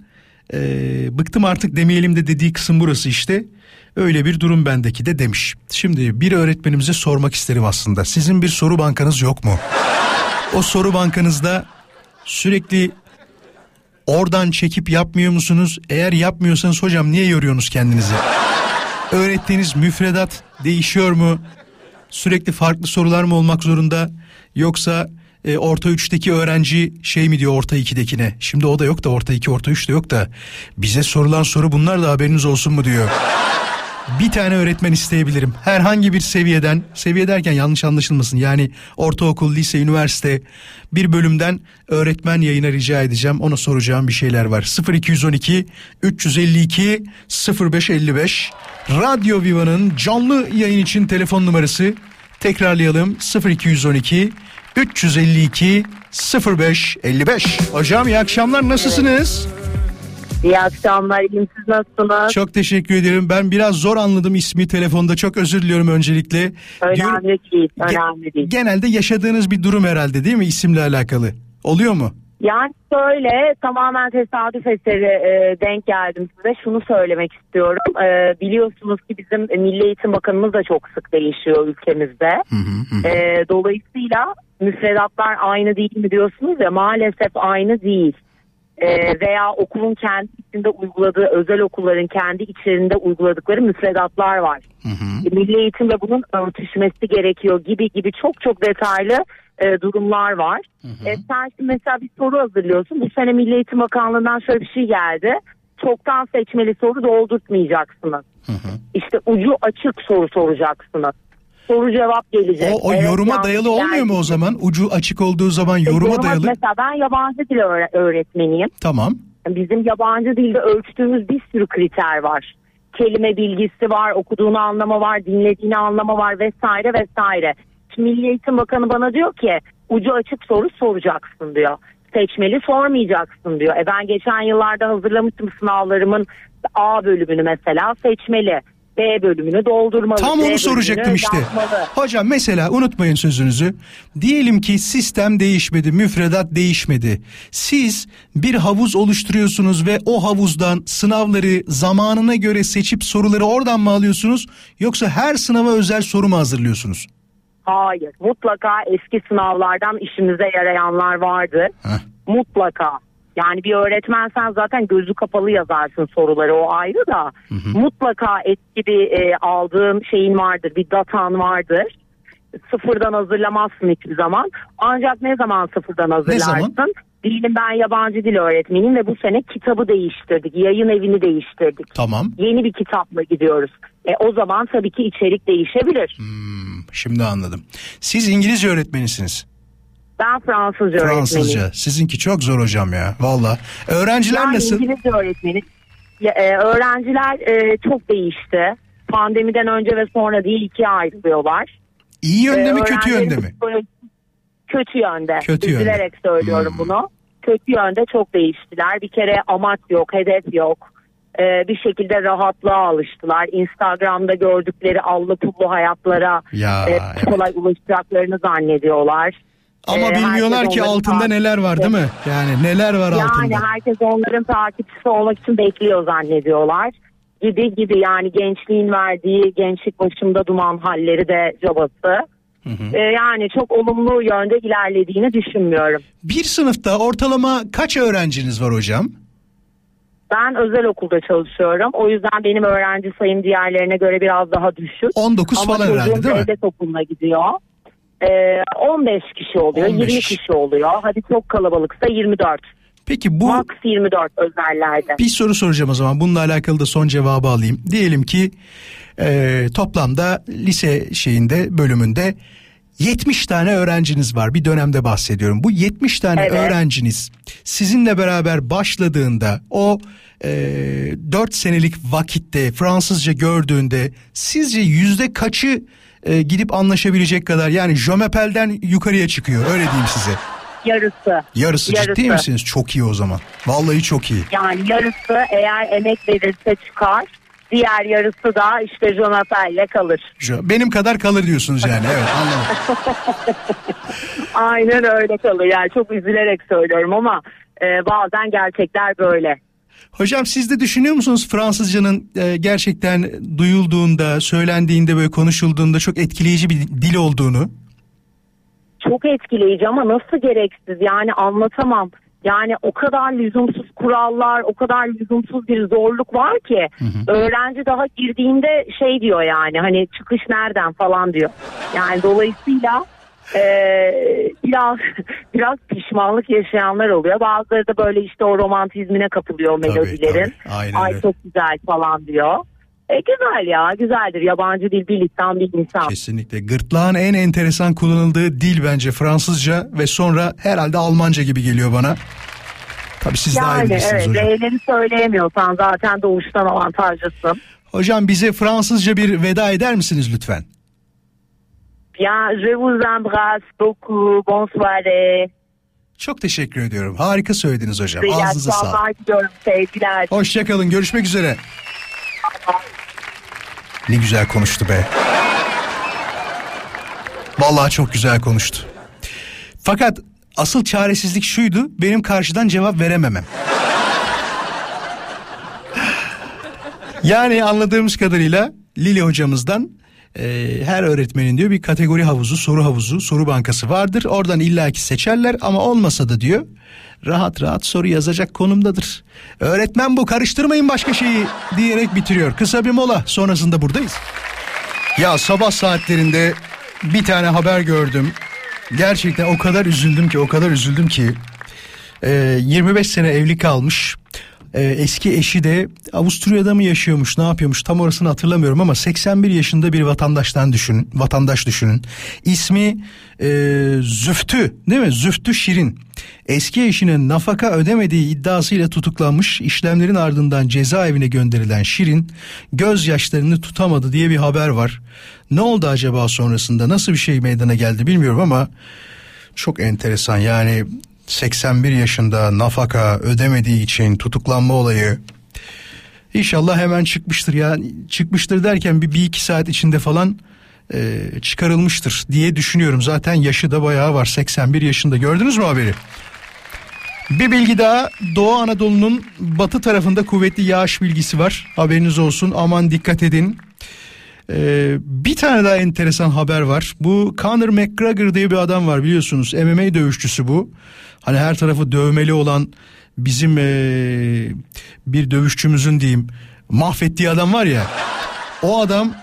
[0.55, 3.45] ee, bıktım artık demeyelim de dediği kısım burası işte.
[3.97, 5.55] Öyle bir durum bendeki de demiş.
[5.71, 8.05] Şimdi bir öğretmenimize sormak isterim aslında.
[8.05, 9.59] Sizin bir soru bankanız yok mu?
[10.55, 11.67] O soru bankanızda
[12.25, 12.91] sürekli
[14.11, 15.79] oradan çekip yapmıyor musunuz?
[15.91, 18.15] Eğer yapmıyorsanız hocam niye yoruyorsunuz kendinizi?
[19.13, 21.39] Öğrettiğiniz müfredat değişiyor mu?
[22.11, 24.11] Sürekli farklı sorular mı olmak zorunda?
[24.55, 25.09] Yoksa
[25.45, 28.37] e, orta üçteki öğrenci şey mi diyor orta ikidekine?
[28.41, 30.29] Şimdi o da yok da orta iki orta üç de yok da
[30.79, 33.11] bize sorulan soru bunlar da haberiniz olsun mu diyor.
[34.19, 35.55] Bir tane öğretmen isteyebilirim.
[35.65, 38.37] Herhangi bir seviyeden, seviye derken yanlış anlaşılmasın.
[38.37, 40.43] Yani ortaokul, lise, üniversite
[40.93, 43.41] bir bölümden öğretmen yayına rica edeceğim.
[43.41, 44.93] Ona soracağım bir şeyler var.
[44.93, 45.67] 0212
[46.03, 47.03] 352
[47.61, 48.51] 0555
[48.91, 51.95] Radyo Viva'nın canlı yayın için telefon numarası
[52.41, 53.17] tekrarlayalım
[53.49, 54.33] 0212
[54.77, 55.85] 352
[56.47, 57.61] 0555.
[57.73, 59.49] Hocam iyi akşamlar nasılsınız?
[60.45, 61.21] İyi akşamlar.
[61.21, 62.33] İyiyim siz nasılsınız?
[62.33, 63.29] Çok teşekkür ederim.
[63.31, 65.17] Ben biraz zor anladım ismi telefonda.
[65.17, 66.39] Çok özür diliyorum öncelikle.
[66.39, 67.69] Diyorum- Önemli değil.
[67.79, 68.51] Ge- Önemli değil.
[68.51, 71.31] genelde yaşadığınız bir durum herhalde değil mi isimle alakalı?
[71.65, 72.11] Oluyor mu?
[72.41, 76.55] Yani şöyle tamamen tesadüf eseri e, denk geldim size.
[76.65, 78.03] Şunu söylemek istiyorum.
[78.05, 82.31] E, biliyorsunuz ki bizim Milli Eğitim Bakanımız da çok sık değişiyor ülkemizde.
[83.09, 88.13] E, dolayısıyla müfredatlar aynı değil mi diyorsunuz ya maalesef aynı değil.
[88.81, 94.61] E, veya okulun kendi içinde uyguladığı özel okulların kendi içlerinde uyguladıkları müfredatlar var.
[95.27, 99.25] E, Milli eğitimle bunun örtüşmesi gerekiyor gibi gibi çok çok detaylı
[99.59, 100.61] e, durumlar var.
[101.07, 103.01] E, sen mesela bir soru hazırlıyorsun.
[103.01, 105.33] Bu sene Milli Eğitim Bakanlığı'ndan şöyle bir şey geldi.
[105.83, 108.25] Çoktan seçmeli soru doldurtmayacaksınız.
[108.95, 111.15] İşte ucu açık soru soracaksınız.
[111.71, 112.69] Soru cevap gelecek.
[112.75, 114.57] O, o Evet, yoruma dayalı olmuyor mu o zaman?
[114.63, 116.47] Ucu açık olduğu zaman E, yoruma dayalı.
[116.47, 118.69] Mesela ben yabancı dil öğre- öğretmeniyim.
[118.83, 119.13] Tamam.
[119.49, 122.55] Bizim yabancı dilde ölçtüğümüz bir sürü kriter var.
[122.99, 127.55] Kelime bilgisi var, okuduğunu anlama var, dinlediğini anlama var vesaire vesaire.
[127.95, 129.59] Şimdi Milli Eğitim Bakanı bana diyor ki
[129.89, 131.77] ucu açık soru soracaksın diyor.
[132.15, 133.77] Seçmeli sormayacaksın diyor.
[133.77, 136.27] E ben geçen yıllarda hazırlamıştım sınavlarımın
[136.75, 138.61] A bölümünü mesela seçmeli.
[139.01, 140.19] B bölümünü doldurmalı.
[140.21, 141.37] Tam onu soracaktım işte.
[141.37, 141.85] yazmalı.
[141.95, 143.75] Hocam mesela unutmayın sözünüzü.
[144.21, 147.21] Diyelim ki sistem değişmedi, müfredat değişmedi.
[147.51, 154.47] Siz bir havuz oluşturuyorsunuz ve o havuzdan sınavları zamanına göre seçip soruları oradan mı alıyorsunuz?
[154.79, 157.07] Yoksa her sınava özel soru mu hazırlıyorsunuz?
[157.63, 158.13] Hayır.
[158.21, 161.69] Mutlaka eski sınavlardan işimize yarayanlar vardı.
[161.83, 162.01] Heh.
[162.27, 162.99] Mutlaka.
[163.37, 167.33] Yani bir öğretmensen zaten gözü kapalı yazarsın soruları o ayrı da.
[167.75, 170.73] Mutlaka eski bir e, aldığın şeyin vardır.
[170.77, 171.85] Bir datan vardır.
[172.71, 174.51] Sıfırdan hazırlamazsın hiçbir zaman.
[174.79, 176.51] Ancak ne zaman sıfırdan hazırlarsın?
[176.77, 176.93] zaman?
[177.25, 180.57] Diyelim ben yabancı dil öğretmeniyim ve bu sene kitabı değiştirdik.
[180.57, 181.95] Yayın evini değiştirdik.
[181.95, 182.33] Tamam.
[182.39, 183.71] Yeni bir kitapla gidiyoruz.
[184.05, 186.19] E, o zaman tabii ki içerik değişebilir.
[186.93, 187.63] Şimdi anladım.
[188.01, 189.50] Siz İngilizce öğretmenisiniz.
[190.21, 191.17] Ben Fransızca öğretmeniyim.
[191.17, 191.71] Fransızca.
[191.73, 193.15] Sizinki çok zor hocam ya.
[193.21, 193.59] Valla.
[193.89, 194.77] Öğrenciler Ben nasıl?
[194.81, 195.61] İngilizce öğretmeni.
[196.21, 198.75] Ya, e, öğrenciler e, çok değişti.
[199.09, 201.79] Pandemiden önce ve sonra değil ikiye ayrılıyorlar.
[202.23, 203.55] İyi yönde E, mi kötü yönde mi?
[204.69, 205.39] Kötü yönde.
[205.39, 205.83] Kötü yönde.
[205.83, 206.79] Üzülerek söylüyorum Hmm.
[206.79, 207.09] bunu.
[207.43, 209.01] Kötü yönde çok değiştiler.
[209.03, 210.79] Bir kere amaç yok, hedef yok.
[211.39, 213.49] E, bir şekilde rahatlığa alıştılar.
[213.53, 217.25] Instagram'da gördükleri allı pullu hayatlara Ya, e, evet.
[217.25, 219.35] kolay ulaşacaklarını zannediyorlar.
[219.89, 222.09] Ama E, bilmiyorlar ki altında neler var değil mi?
[222.29, 223.69] Yani neler var Yani altında.
[223.73, 226.91] herkes onların takipçisi olmak için bekliyor zannediyorlar.
[227.43, 232.27] Gibi gibi yani gençliğin verdiği gençlik başımda duman halleri de cabası.
[232.95, 236.03] Ee, yani çok olumlu yönde ilerlediğini düşünmüyorum.
[236.25, 239.07] Bir sınıfta ortalama kaç öğrenciniz var hocam?
[240.33, 241.91] Ben özel okulda çalışıyorum.
[241.93, 245.11] O yüzden benim öğrenci sayım diğerlerine göre biraz daha düşük.
[245.15, 246.47] 19 Ama falan herhalde çocuğum değil mi?
[246.47, 247.45] devlet okuluna gidiyor.
[248.23, 250.09] Ee, 15 kişi oluyor, 15.
[250.09, 250.91] 20 kişi oluyor.
[251.03, 252.61] Hadi çok kalabalıksa 24.
[253.07, 255.19] Peki bu Max 24 özellerde.
[255.19, 256.21] bir soru soracağım o zaman.
[256.21, 257.81] Bununla alakalı da son cevabı alayım.
[257.91, 258.51] Diyelim ki
[259.21, 262.35] e, toplamda lise şeyinde bölümünde
[262.99, 264.55] 70 tane öğrenciniz var.
[264.55, 265.65] Bir dönemde bahsediyorum.
[265.65, 266.53] Bu 70 tane Evet.
[266.53, 267.31] öğrenciniz
[267.65, 269.99] sizinle beraber başladığında o
[270.45, 270.49] e,
[271.33, 275.83] 4 senelik vakitte Fransızca gördüğünde sizce yüzde kaçı
[276.23, 280.31] e, gidip anlaşabilecek kadar yani Jomepel'den yukarıya çıkıyor öyle diyeyim size.
[280.85, 281.43] Yarısı.
[281.55, 282.33] Yarısı, ciddi Yarısı.
[282.33, 282.65] misiniz?
[282.65, 283.41] Çok iyi o zaman.
[283.67, 284.45] Vallahi çok iyi.
[284.53, 287.25] Yani yarısı eğer emek verirse çıkar.
[287.73, 290.33] Diğer yarısı da işte Jonathan'le kalır.
[290.63, 292.07] Benim kadar kalır diyorsunuz yani.
[292.15, 293.55] Evet anladım.
[294.55, 295.65] Aynen öyle kalır.
[295.65, 297.43] Yani çok üzülerek söylüyorum ama
[297.83, 299.61] e, bazen gerçekler böyle.
[300.13, 303.25] Hocam siz de düşünüyor musunuz Fransızcanın e, gerçekten
[303.59, 307.71] duyulduğunda, söylendiğinde böyle konuşulduğunda çok etkileyici bir dil olduğunu?
[309.09, 312.11] Çok etkileyici ama nasıl gereksiz yani anlatamam.
[312.45, 316.89] Yani o kadar lüzumsuz kurallar, o kadar lüzumsuz bir zorluk var ki
[317.29, 321.51] öğrenci daha girdiğinde şey diyor yani hani çıkış nereden falan diyor.
[321.97, 323.05] Yani dolayısıyla
[323.55, 323.61] e,
[324.65, 324.99] biraz
[325.55, 327.41] biraz pişmanlık yaşayanlar oluyor.
[327.41, 330.55] Bazıları da böyle işte o romantizmine kapılıyor Tabii, melodilerin.
[330.65, 330.75] tabii.
[330.75, 331.21] Aynen Ay öyle.
[331.23, 332.57] çok güzel falan diyor.
[333.11, 336.09] E, güzel ya güzeldir yabancı dil bir lisan bir insan.
[336.09, 336.61] Kesinlikle.
[336.61, 342.15] Gırtlağın en enteresan kullanıldığı dil bence Fransızca ve sonra herhalde Almanca gibi geliyor bana.
[343.21, 344.45] Tabii siz daha iyi Yani bilirsiniz evet hocam.
[344.47, 347.61] R'leri söyleyemiyorsan zaten doğuştan avantajlısın.
[347.93, 350.65] Hocam bize Fransızca bir veda eder misiniz lütfen?
[352.21, 354.43] Bien, je vous embrasse beaucoup.
[354.47, 355.49] Bonsoir.
[356.19, 357.17] Çok teşekkür ediyorum.
[357.17, 358.25] Harika söylediniz hocam.
[358.25, 358.95] İyi Ağzınıza sağlık.
[358.95, 359.51] akşamlar diliyorum.
[359.65, 360.27] Sevgiler.
[360.31, 360.91] Hoşçakalın.
[360.91, 361.57] Görüşmek üzere.
[364.09, 365.07] Ne güzel konuştu be.
[367.59, 368.87] Vallahi çok güzel konuştu.
[369.83, 370.19] Fakat
[370.57, 371.87] asıl çaresizlik şuydu.
[371.89, 373.45] Benim karşıdan cevap verememem.
[377.23, 379.91] Yani anladığımız kadarıyla Lili hocamızdan
[380.39, 384.25] e, her öğretmenin diyor bir kategori havuzu, soru havuzu, soru bankası vardır.
[384.25, 386.67] Oradan illaki seçerler ama olmasa da diyor
[387.27, 389.25] rahat rahat soru yazacak konumdadır.
[389.61, 392.57] Öğretmen bu karıştırmayın başka şeyi diyerek bitiriyor.
[392.57, 394.13] Kısa bir mola sonrasında buradayız.
[395.19, 396.55] Ya sabah saatlerinde
[397.03, 398.33] bir tane haber gördüm.
[398.99, 401.33] Gerçekten o kadar üzüldüm ki o kadar üzüldüm ki.
[402.23, 404.17] Ee, 25 sene evli kalmış.
[404.75, 409.93] Ee, eski eşi de Avusturya'da mı yaşıyormuş ne yapıyormuş tam orasını hatırlamıyorum ama 81 yaşında
[409.93, 412.03] bir vatandaştan düşünün vatandaş düşünün.
[412.45, 412.97] İsmi
[413.41, 413.47] e,
[414.03, 415.13] Züftü değil mi?
[415.13, 415.99] Züftü Şirin.
[416.47, 422.29] Eski eşinin nafaka ödemediği iddiasıyla tutuklanmış işlemlerin ardından cezaevine gönderilen Şirin
[422.73, 425.01] gözyaşlarını tutamadı diye bir haber var.
[425.51, 426.89] Ne oldu acaba sonrasında?
[426.89, 428.69] Nasıl bir şey meydana geldi bilmiyorum ama
[429.55, 430.39] çok enteresan.
[430.39, 430.85] Yani
[431.31, 435.19] 81 yaşında nafaka ödemediği için tutuklanma olayı.
[436.35, 437.77] İnşallah hemen çıkmıştır ya
[438.09, 440.39] çıkmıştır derken bir, bir iki saat içinde falan
[440.95, 443.03] e, çıkarılmıştır diye düşünüyorum.
[443.03, 445.95] Zaten yaşı da bayağı var 81 yaşında gördünüz mü haberi?
[447.31, 451.67] Bir bilgi daha Doğu Anadolu'nun batı tarafında kuvvetli yağış bilgisi var.
[451.77, 453.59] Haberiniz olsun aman dikkat edin.
[454.51, 456.95] Ee, bir tane daha enteresan haber var.
[457.01, 459.55] Bu Conor McGregor diye bir adam var biliyorsunuz.
[459.55, 460.71] MMA dövüşçüsü bu.
[461.21, 462.73] Hani her tarafı dövmeli olan
[463.19, 464.53] bizim ee,
[465.07, 466.27] bir dövüşçümüzün diyeyim
[466.69, 467.87] mahvettiği adam var ya.
[468.63, 469.15] O adam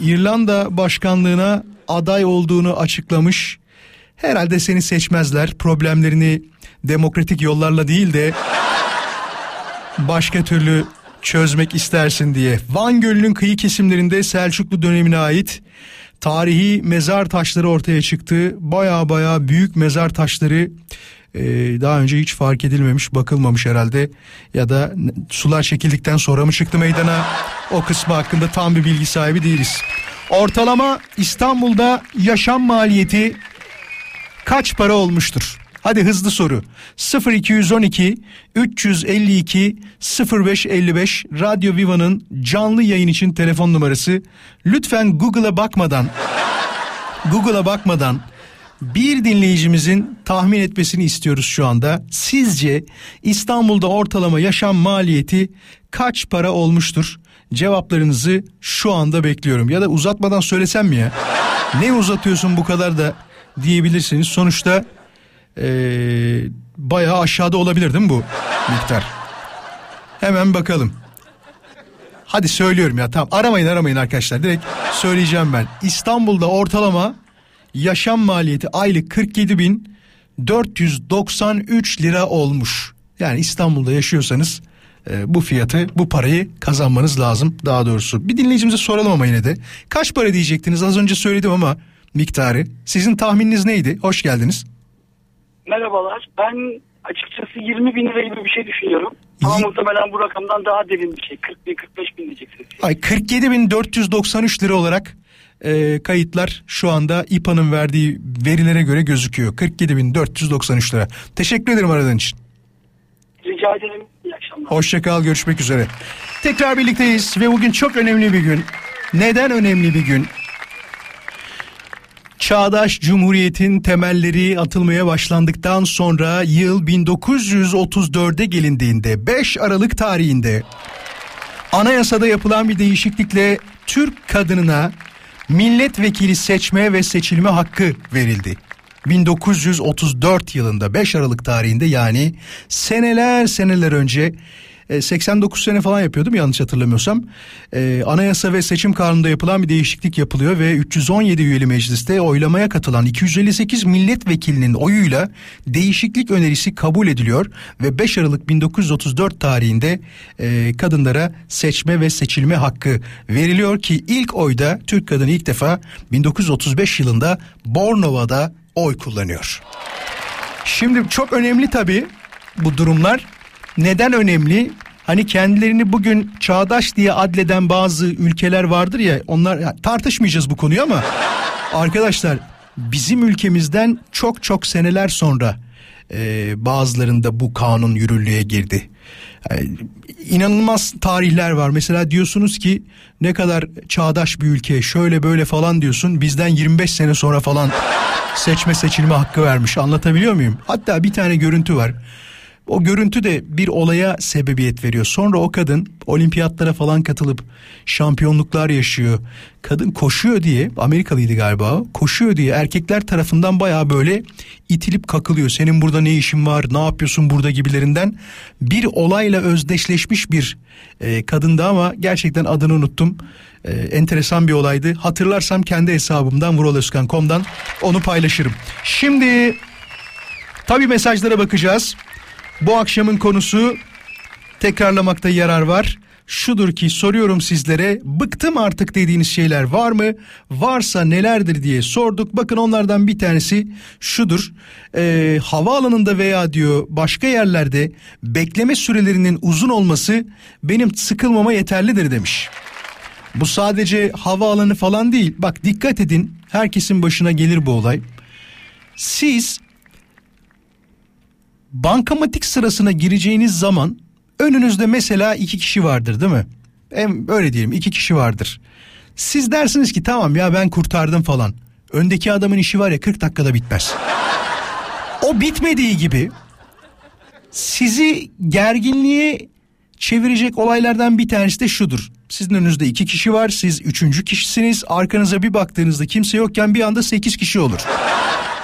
[0.00, 3.58] İrlanda başkanlığına aday olduğunu açıklamış.
[4.16, 5.54] Herhalde seni seçmezler.
[5.58, 6.42] Problemlerini
[6.84, 8.32] demokratik yollarla değil de
[9.98, 10.84] başka türlü
[11.22, 12.58] çözmek istersin diye.
[12.70, 15.62] Van Gölü'nün kıyı kesimlerinde Selçuklu dönemine ait
[16.20, 18.54] tarihi mezar taşları ortaya çıktı.
[18.58, 20.70] Baya baya büyük mezar taşları
[21.34, 21.42] e,
[21.80, 24.10] daha önce hiç fark edilmemiş bakılmamış herhalde
[24.54, 24.94] ya da
[25.30, 27.24] sular çekildikten sonra mı çıktı meydana
[27.70, 29.80] o kısmı hakkında tam bir bilgi sahibi değiliz.
[30.30, 33.36] Ortalama İstanbul'da yaşam maliyeti
[34.44, 35.58] kaç para olmuştur?
[35.82, 36.62] Hadi hızlı soru.
[37.32, 38.16] 0212
[38.54, 39.76] 352
[40.32, 44.22] 0555 Radyo Viva'nın canlı yayın için telefon numarası.
[44.66, 46.06] Lütfen Google'a bakmadan
[47.32, 48.20] Google'a bakmadan
[48.82, 52.02] bir dinleyicimizin tahmin etmesini istiyoruz şu anda.
[52.10, 52.84] Sizce
[53.22, 55.50] İstanbul'da ortalama yaşam maliyeti
[55.90, 57.20] kaç para olmuştur?
[57.54, 59.70] Cevaplarınızı şu anda bekliyorum.
[59.70, 61.12] Ya da uzatmadan söylesem mi ya?
[61.80, 63.14] Ne uzatıyorsun bu kadar da
[63.62, 64.26] diyebilirsiniz.
[64.26, 64.84] Sonuçta
[65.60, 66.42] ee,
[66.76, 68.22] bayağı aşağıda olabilir değil mi bu
[68.72, 69.04] miktar?
[70.20, 70.92] Hemen bakalım.
[72.24, 75.66] Hadi söylüyorum ya tamam aramayın aramayın arkadaşlar direkt söyleyeceğim ben.
[75.82, 77.14] İstanbul'da ortalama
[77.74, 79.96] yaşam maliyeti aylık 47 bin
[80.46, 82.92] 493 lira olmuş.
[83.18, 84.60] Yani İstanbul'da yaşıyorsanız
[85.10, 88.28] e, bu fiyatı bu parayı kazanmanız lazım daha doğrusu.
[88.28, 89.56] Bir dinleyicimize soralım ama yine de.
[89.88, 91.76] Kaç para diyecektiniz az önce söyledim ama
[92.14, 92.66] miktarı.
[92.84, 93.98] Sizin tahmininiz neydi?
[94.02, 94.64] Hoş geldiniz.
[95.70, 96.28] Merhabalar.
[96.38, 99.12] Ben açıkçası 20 bin lira gibi bir şey düşünüyorum.
[99.44, 101.36] Ama Y- muhtemelen bu rakamdan daha derin bir şey.
[101.36, 102.66] 40 bin 45 bin diyeceksiniz.
[102.82, 105.16] Ay 47.493 lira olarak
[105.64, 109.52] e, kayıtlar şu anda İPA'nın verdiği verilere göre gözüküyor.
[109.56, 111.08] 47.493 lira.
[111.36, 112.38] Teşekkür ederim aradığın için.
[113.46, 114.02] Rica ederim.
[114.24, 114.70] İyi akşamlar.
[114.70, 115.86] Hoşçakal görüşmek üzere.
[116.42, 118.60] Tekrar birlikteyiz ve bugün çok önemli bir gün.
[119.14, 120.26] Neden önemli bir gün?
[122.40, 130.62] Çağdaş Cumhuriyet'in temelleri atılmaya başlandıktan sonra yıl 1934'e gelindiğinde 5 Aralık tarihinde
[131.72, 134.92] anayasada yapılan bir değişiklikle Türk kadınına
[135.48, 138.56] milletvekili seçme ve seçilme hakkı verildi.
[139.06, 142.34] 1934 yılında 5 Aralık tarihinde yani
[142.68, 144.34] seneler seneler önce
[144.90, 147.24] e, 89 sene falan yapıyordum yanlış hatırlamıyorsam.
[147.72, 153.06] E, anayasa ve seçim kanununda yapılan bir değişiklik yapılıyor ve 317 üyeli mecliste oylamaya katılan
[153.06, 155.30] 258 milletvekilinin oyuyla
[155.66, 157.46] değişiklik önerisi kabul ediliyor
[157.82, 160.00] ve 5 Aralık 1934 tarihinde
[160.38, 165.80] e, kadınlara seçme ve seçilme hakkı veriliyor ki ilk oyda Türk kadını ilk defa
[166.12, 169.62] 1935 yılında Bornova'da oy kullanıyor.
[170.64, 172.06] Şimdi çok önemli tabii
[172.58, 173.26] bu durumlar.
[173.78, 174.70] Neden önemli?
[175.06, 180.82] Hani kendilerini bugün çağdaş diye adleden bazı ülkeler vardır ya onlar ya tartışmayacağız bu konuyu
[180.82, 181.04] ama
[181.74, 182.38] arkadaşlar
[182.76, 185.56] bizim ülkemizden çok çok seneler sonra
[186.14, 188.90] e, bazılarında bu kanun yürürlüğe girdi.
[189.50, 189.70] Yani
[190.30, 191.70] inanılmaz tarihler var.
[191.70, 192.82] Mesela diyorsunuz ki
[193.20, 196.20] ne kadar çağdaş bir ülke şöyle böyle falan diyorsun.
[196.20, 197.70] Bizden 25 sene sonra falan
[198.34, 199.78] seçme seçilme hakkı vermiş.
[199.78, 200.58] Anlatabiliyor muyum?
[200.66, 201.92] Hatta bir tane görüntü var.
[202.70, 205.04] O görüntü de bir olaya sebebiyet veriyor.
[205.04, 207.42] Sonra o kadın olimpiyatlara falan katılıp
[207.86, 209.18] şampiyonluklar yaşıyor.
[209.62, 214.22] Kadın koşuyor diye Amerikalıydı galiba koşuyor diye erkekler tarafından baya böyle
[214.68, 215.48] itilip kakılıyor.
[215.48, 218.14] Senin burada ne işin var ne yapıyorsun burada gibilerinden
[218.60, 220.58] bir olayla özdeşleşmiş bir
[221.00, 223.16] e, kadındı ama gerçekten adını unuttum.
[223.64, 224.94] E, enteresan bir olaydı.
[224.94, 227.42] Hatırlarsam kendi hesabımdan vuraloskan.com'dan
[227.82, 228.52] onu paylaşırım.
[228.84, 229.56] Şimdi
[230.66, 231.96] tabi mesajlara bakacağız.
[232.60, 233.76] Bu akşamın konusu
[234.60, 235.98] tekrarlamakta yarar var.
[236.26, 240.12] Şudur ki soruyorum sizlere bıktım artık dediğiniz şeyler var mı?
[240.50, 242.36] Varsa nelerdir diye sorduk.
[242.36, 243.68] Bakın onlardan bir tanesi
[244.00, 244.52] şudur.
[244.96, 247.92] Ee, havaalanında veya diyor başka yerlerde
[248.22, 250.24] bekleme sürelerinin uzun olması
[250.62, 252.48] benim sıkılmama yeterlidir demiş.
[253.34, 255.34] Bu sadece havaalanı falan değil.
[255.38, 258.00] Bak dikkat edin herkesin başına gelir bu olay.
[258.96, 259.60] Siz
[261.72, 263.98] bankamatik sırasına gireceğiniz zaman
[264.38, 266.46] önünüzde mesela iki kişi vardır değil mi?
[266.94, 268.60] Hem öyle diyelim iki kişi vardır.
[269.16, 271.54] Siz dersiniz ki tamam ya ben kurtardım falan.
[271.92, 273.94] Öndeki adamın işi var ya 40 dakikada bitmez.
[275.22, 276.30] O bitmediği gibi
[277.50, 279.48] sizi gerginliğe
[279.98, 282.08] çevirecek olaylardan bir tanesi de şudur.
[282.28, 287.02] Sizin önünüzde iki kişi var siz üçüncü kişisiniz arkanıza bir baktığınızda kimse yokken bir anda
[287.02, 287.80] sekiz kişi olur.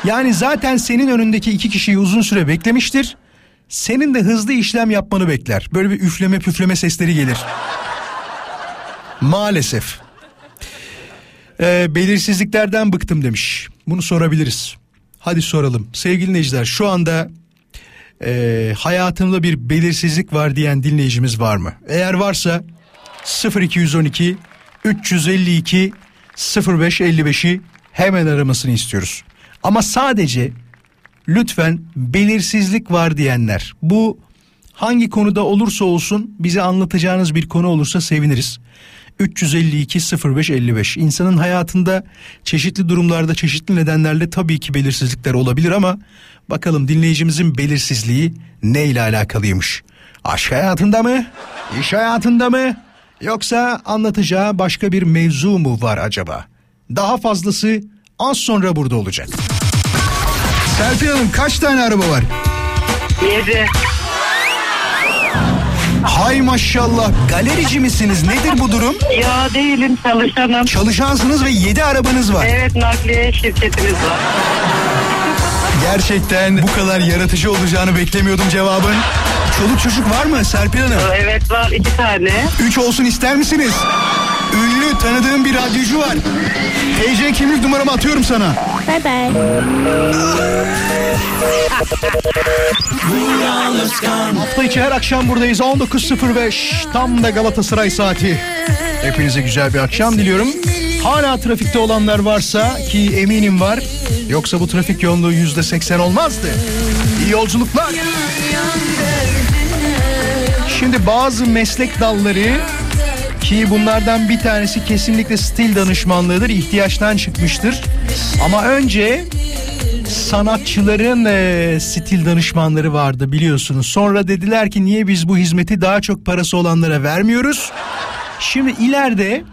[0.06, 3.16] Yani zaten senin önündeki iki kişiyi uzun süre beklemiştir.
[3.68, 5.68] Senin de hızlı işlem yapmanı bekler.
[5.74, 7.38] Böyle bir üfleme püfleme sesleri gelir.
[9.20, 9.98] Maalesef.
[11.60, 13.68] Ee, belirsizliklerden bıktım demiş.
[13.86, 14.76] Bunu sorabiliriz.
[15.18, 15.88] Hadi soralım.
[15.92, 17.28] Sevgili dinleyiciler şu anda
[18.24, 21.72] e, hayatımda bir belirsizlik var diyen dinleyicimiz var mı?
[21.88, 22.64] Eğer varsa
[23.60, 24.36] 0212
[24.84, 25.92] 352
[26.36, 27.60] 0555'i
[27.92, 29.22] hemen aramasını istiyoruz.
[29.66, 30.52] Ama sadece
[31.28, 34.18] lütfen belirsizlik var diyenler bu
[34.72, 38.58] hangi konuda olursa olsun bize anlatacağınız bir konu olursa seviniriz.
[39.18, 42.04] 352 0555 insanın hayatında
[42.44, 45.98] çeşitli durumlarda çeşitli nedenlerle tabii ki belirsizlikler olabilir ama
[46.50, 49.82] bakalım dinleyicimizin belirsizliği ne ile alakalıymış?
[50.24, 51.26] Aşk hayatında mı?
[51.80, 52.76] İş hayatında mı?
[53.20, 56.44] Yoksa anlatacağı başka bir mevzu mu var acaba?
[56.96, 57.82] Daha fazlası
[58.18, 59.28] az sonra burada olacak.
[60.78, 62.22] Serpil Hanım kaç tane araba var?
[63.32, 63.66] Yedi.
[66.02, 68.94] Hay maşallah galerici misiniz nedir bu durum?
[69.22, 70.64] Ya değilim çalışanım.
[70.66, 72.46] Çalışansınız ve yedi arabanız var.
[72.50, 74.18] Evet nakliye şirketimiz var.
[75.82, 78.94] Gerçekten bu kadar yaratıcı olacağını beklemiyordum cevabın.
[79.58, 80.98] Çoluk çocuk var mı Serpil Hanım?
[81.14, 82.30] Evet var iki tane.
[82.60, 83.72] Üç olsun ister misiniz?
[85.02, 86.16] Tanıdığım bir radyocu var.
[87.00, 88.54] TC kimlik numaramı atıyorum sana.
[88.88, 89.30] Bye bye.
[94.38, 98.40] Hafta içi her akşam buradayız 19.05 tam da Galatasaray saati.
[99.02, 100.48] Hepinize güzel bir akşam diliyorum.
[101.04, 103.80] Hala trafikte olanlar varsa ki eminim var.
[104.28, 106.46] Yoksa bu trafik yoğunluğu yüzde seksen olmazdı.
[107.24, 107.94] İyi yolculuklar.
[110.78, 112.60] Şimdi bazı meslek dalları
[113.48, 116.48] ki bunlardan bir tanesi kesinlikle stil danışmanlığıdır.
[116.48, 117.80] ihtiyaçtan çıkmıştır.
[118.44, 119.24] Ama önce
[120.08, 123.86] sanatçıların e, stil danışmanları vardı biliyorsunuz.
[123.86, 127.72] Sonra dediler ki niye biz bu hizmeti daha çok parası olanlara vermiyoruz?
[128.40, 129.44] Şimdi ileride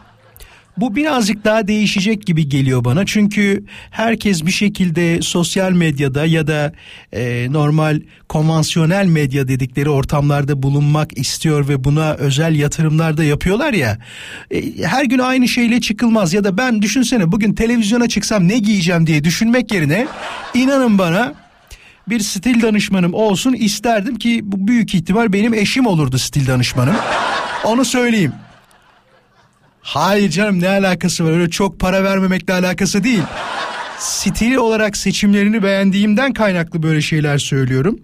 [0.78, 3.06] bu birazcık daha değişecek gibi geliyor bana.
[3.06, 6.74] Çünkü herkes bir şekilde sosyal medyada ya da
[7.14, 13.98] e, normal konvansiyonel medya dedikleri ortamlarda bulunmak istiyor ve buna özel yatırımlar da yapıyorlar ya.
[14.52, 19.08] E, her gün aynı şeyle çıkılmaz ya da ben düşünsene bugün televizyona çıksam ne giyeceğim
[19.08, 20.08] diye düşünmek yerine
[20.54, 21.34] inanın bana
[22.10, 26.96] bir stil danışmanım olsun isterdim ki bu büyük ihtimal benim eşim olurdu stil danışmanım.
[27.64, 28.34] Onu söyleyeyim.
[29.84, 33.24] Hayır canım ne alakası var öyle çok para vermemekle alakası değil.
[34.00, 38.00] Stil olarak seçimlerini beğendiğimden kaynaklı böyle şeyler söylüyorum.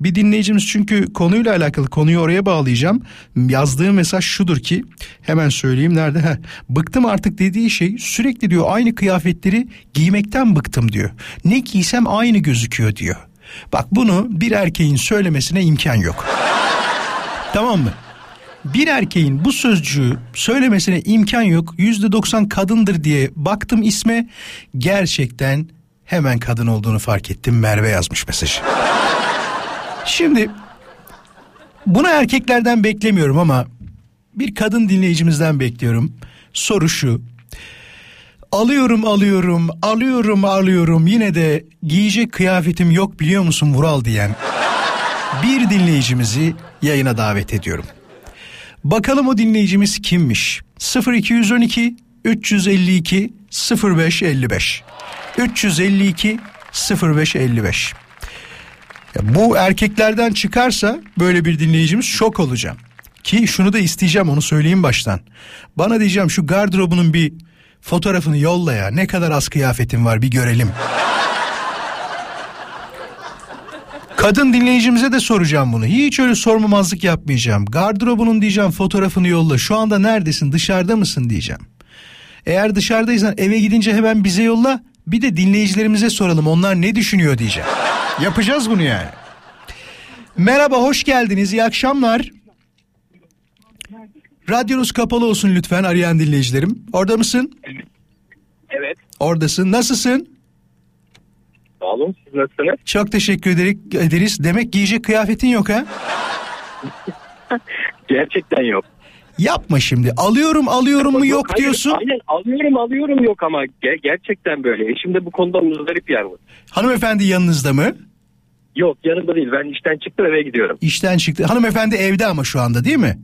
[0.00, 3.02] Bir dinleyicimiz çünkü konuyla alakalı konuyu oraya bağlayacağım.
[3.36, 4.84] Yazdığı mesaj şudur ki
[5.22, 6.20] hemen söyleyeyim nerede?
[6.20, 6.36] Heh,
[6.68, 11.10] bıktım artık dediği şey sürekli diyor aynı kıyafetleri giymekten bıktım diyor.
[11.44, 13.16] Ne giysem aynı gözüküyor diyor.
[13.72, 16.26] Bak bunu bir erkeğin söylemesine imkan yok.
[17.52, 17.92] tamam mı?
[18.64, 21.74] Bir erkeğin bu sözcüğü söylemesine imkan yok.
[21.78, 24.28] Yüzde doksan kadındır diye baktım isme
[24.78, 25.68] gerçekten
[26.04, 27.58] hemen kadın olduğunu fark ettim.
[27.58, 28.60] Merve yazmış mesajı.
[30.04, 30.50] Şimdi
[31.86, 33.66] bunu erkeklerden beklemiyorum ama
[34.34, 36.12] bir kadın dinleyicimizden bekliyorum.
[36.52, 37.22] Soru şu.
[38.52, 44.36] Alıyorum alıyorum alıyorum alıyorum yine de giyecek kıyafetim yok biliyor musun Vural diyen.
[45.42, 47.84] bir dinleyicimizi yayına davet ediyorum.
[48.84, 50.62] Bakalım o dinleyicimiz kimmiş?
[51.06, 53.32] 0212 352
[53.82, 54.82] 0555
[55.38, 56.38] 352
[57.02, 57.94] 0555
[59.14, 62.76] ya bu erkeklerden çıkarsa böyle bir dinleyicimiz şok olacağım.
[63.22, 65.20] Ki şunu da isteyeceğim onu söyleyeyim baştan.
[65.76, 67.32] Bana diyeceğim şu gardırobunun bir
[67.80, 68.90] fotoğrafını yolla ya.
[68.90, 70.70] Ne kadar az kıyafetin var bir görelim.
[74.20, 75.84] Kadın dinleyicimize de soracağım bunu.
[75.86, 77.64] Hiç öyle sormamazlık yapmayacağım.
[77.64, 79.58] Gardırobunun diyeceğim fotoğrafını yolla.
[79.58, 80.52] Şu anda neredesin?
[80.52, 81.60] Dışarıda mısın diyeceğim.
[82.46, 84.82] Eğer dışarıdaysan eve gidince hemen bize yolla.
[85.06, 86.46] Bir de dinleyicilerimize soralım.
[86.46, 87.68] Onlar ne düşünüyor diyeceğim.
[88.22, 89.08] Yapacağız bunu yani.
[90.36, 91.52] Merhaba, hoş geldiniz.
[91.52, 92.30] İyi akşamlar.
[94.50, 96.84] Radyonuz kapalı olsun lütfen arayan dinleyicilerim.
[96.92, 97.58] Orada mısın?
[98.70, 98.96] Evet.
[99.20, 99.72] Oradasın.
[99.72, 100.39] Nasılsın?
[101.80, 102.14] Sağ olun.
[102.24, 102.74] Siz nasılsınız?
[102.84, 103.50] Çok teşekkür
[104.06, 104.44] ederiz.
[104.44, 105.84] Demek giyecek kıyafetin yok ha?
[108.08, 108.84] Gerçekten yok.
[109.38, 110.12] Yapma şimdi.
[110.16, 111.90] Alıyorum alıyorum mu yok hayır, diyorsun.
[111.90, 114.92] Aynen alıyorum alıyorum yok ama ge- gerçekten böyle.
[114.92, 116.30] Eşim de bu konuda muzdarip yani.
[116.70, 117.92] Hanımefendi yanınızda mı?
[118.76, 120.78] Yok yanında değil ben işten çıktım eve gidiyorum.
[120.80, 121.44] İşten çıktı.
[121.44, 123.18] Hanımefendi evde ama şu anda değil mi?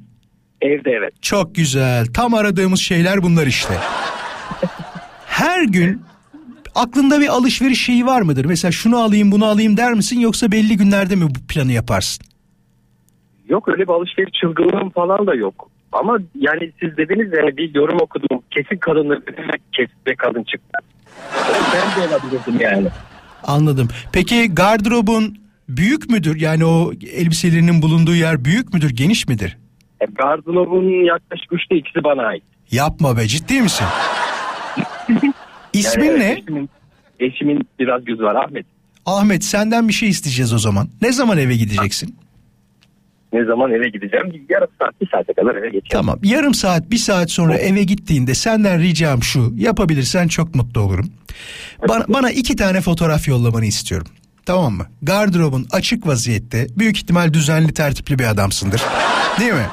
[0.62, 1.22] Evde evet.
[1.22, 2.06] Çok güzel.
[2.06, 3.74] Tam aradığımız şeyler bunlar işte.
[5.26, 6.02] Her gün
[6.76, 8.44] aklında bir alışveriş şeyi var mıdır?
[8.44, 12.26] Mesela şunu alayım bunu alayım der misin yoksa belli günlerde mi bu planı yaparsın?
[13.48, 15.70] Yok öyle bir alışveriş çılgınlığım falan da yok.
[15.92, 18.42] Ama yani siz dediniz ya bir yorum okudum.
[18.50, 19.18] Kesin kadınlar
[19.72, 20.78] kesin kadın çıktı.
[21.74, 22.88] Ben de olabilirdim yani.
[23.42, 23.88] Anladım.
[24.12, 26.40] Peki gardırobun büyük müdür?
[26.40, 29.58] Yani o elbiselerinin bulunduğu yer büyük müdür, geniş midir?
[30.00, 32.42] E, gardırobun yaklaşık üçte ikisi bana ait.
[32.70, 33.86] Yapma be ciddi misin?
[35.78, 36.32] İsmin Yani ne?
[36.32, 36.70] Eşimin,
[37.20, 38.66] eşimin biraz gözü var Ahmet.
[39.06, 40.88] Ahmet senden bir şey isteyeceğiz o zaman.
[41.02, 42.16] Ne zaman eve gideceksin?
[43.32, 44.46] Ne zaman eve gideceğim?
[44.48, 45.90] Yarım saat, bir saate kadar eve geçeceğim.
[45.90, 51.10] Tamam yarım saat bir saat sonra eve gittiğinde senden ricam şu yapabilirsen çok mutlu olurum.
[51.88, 54.06] Bana, bana iki tane fotoğraf yollamanı istiyorum.
[54.46, 54.86] Tamam mı?
[55.02, 58.82] Gardırobun açık vaziyette büyük ihtimal düzenli tertipli bir adamsındır.
[59.40, 59.66] Değil mi?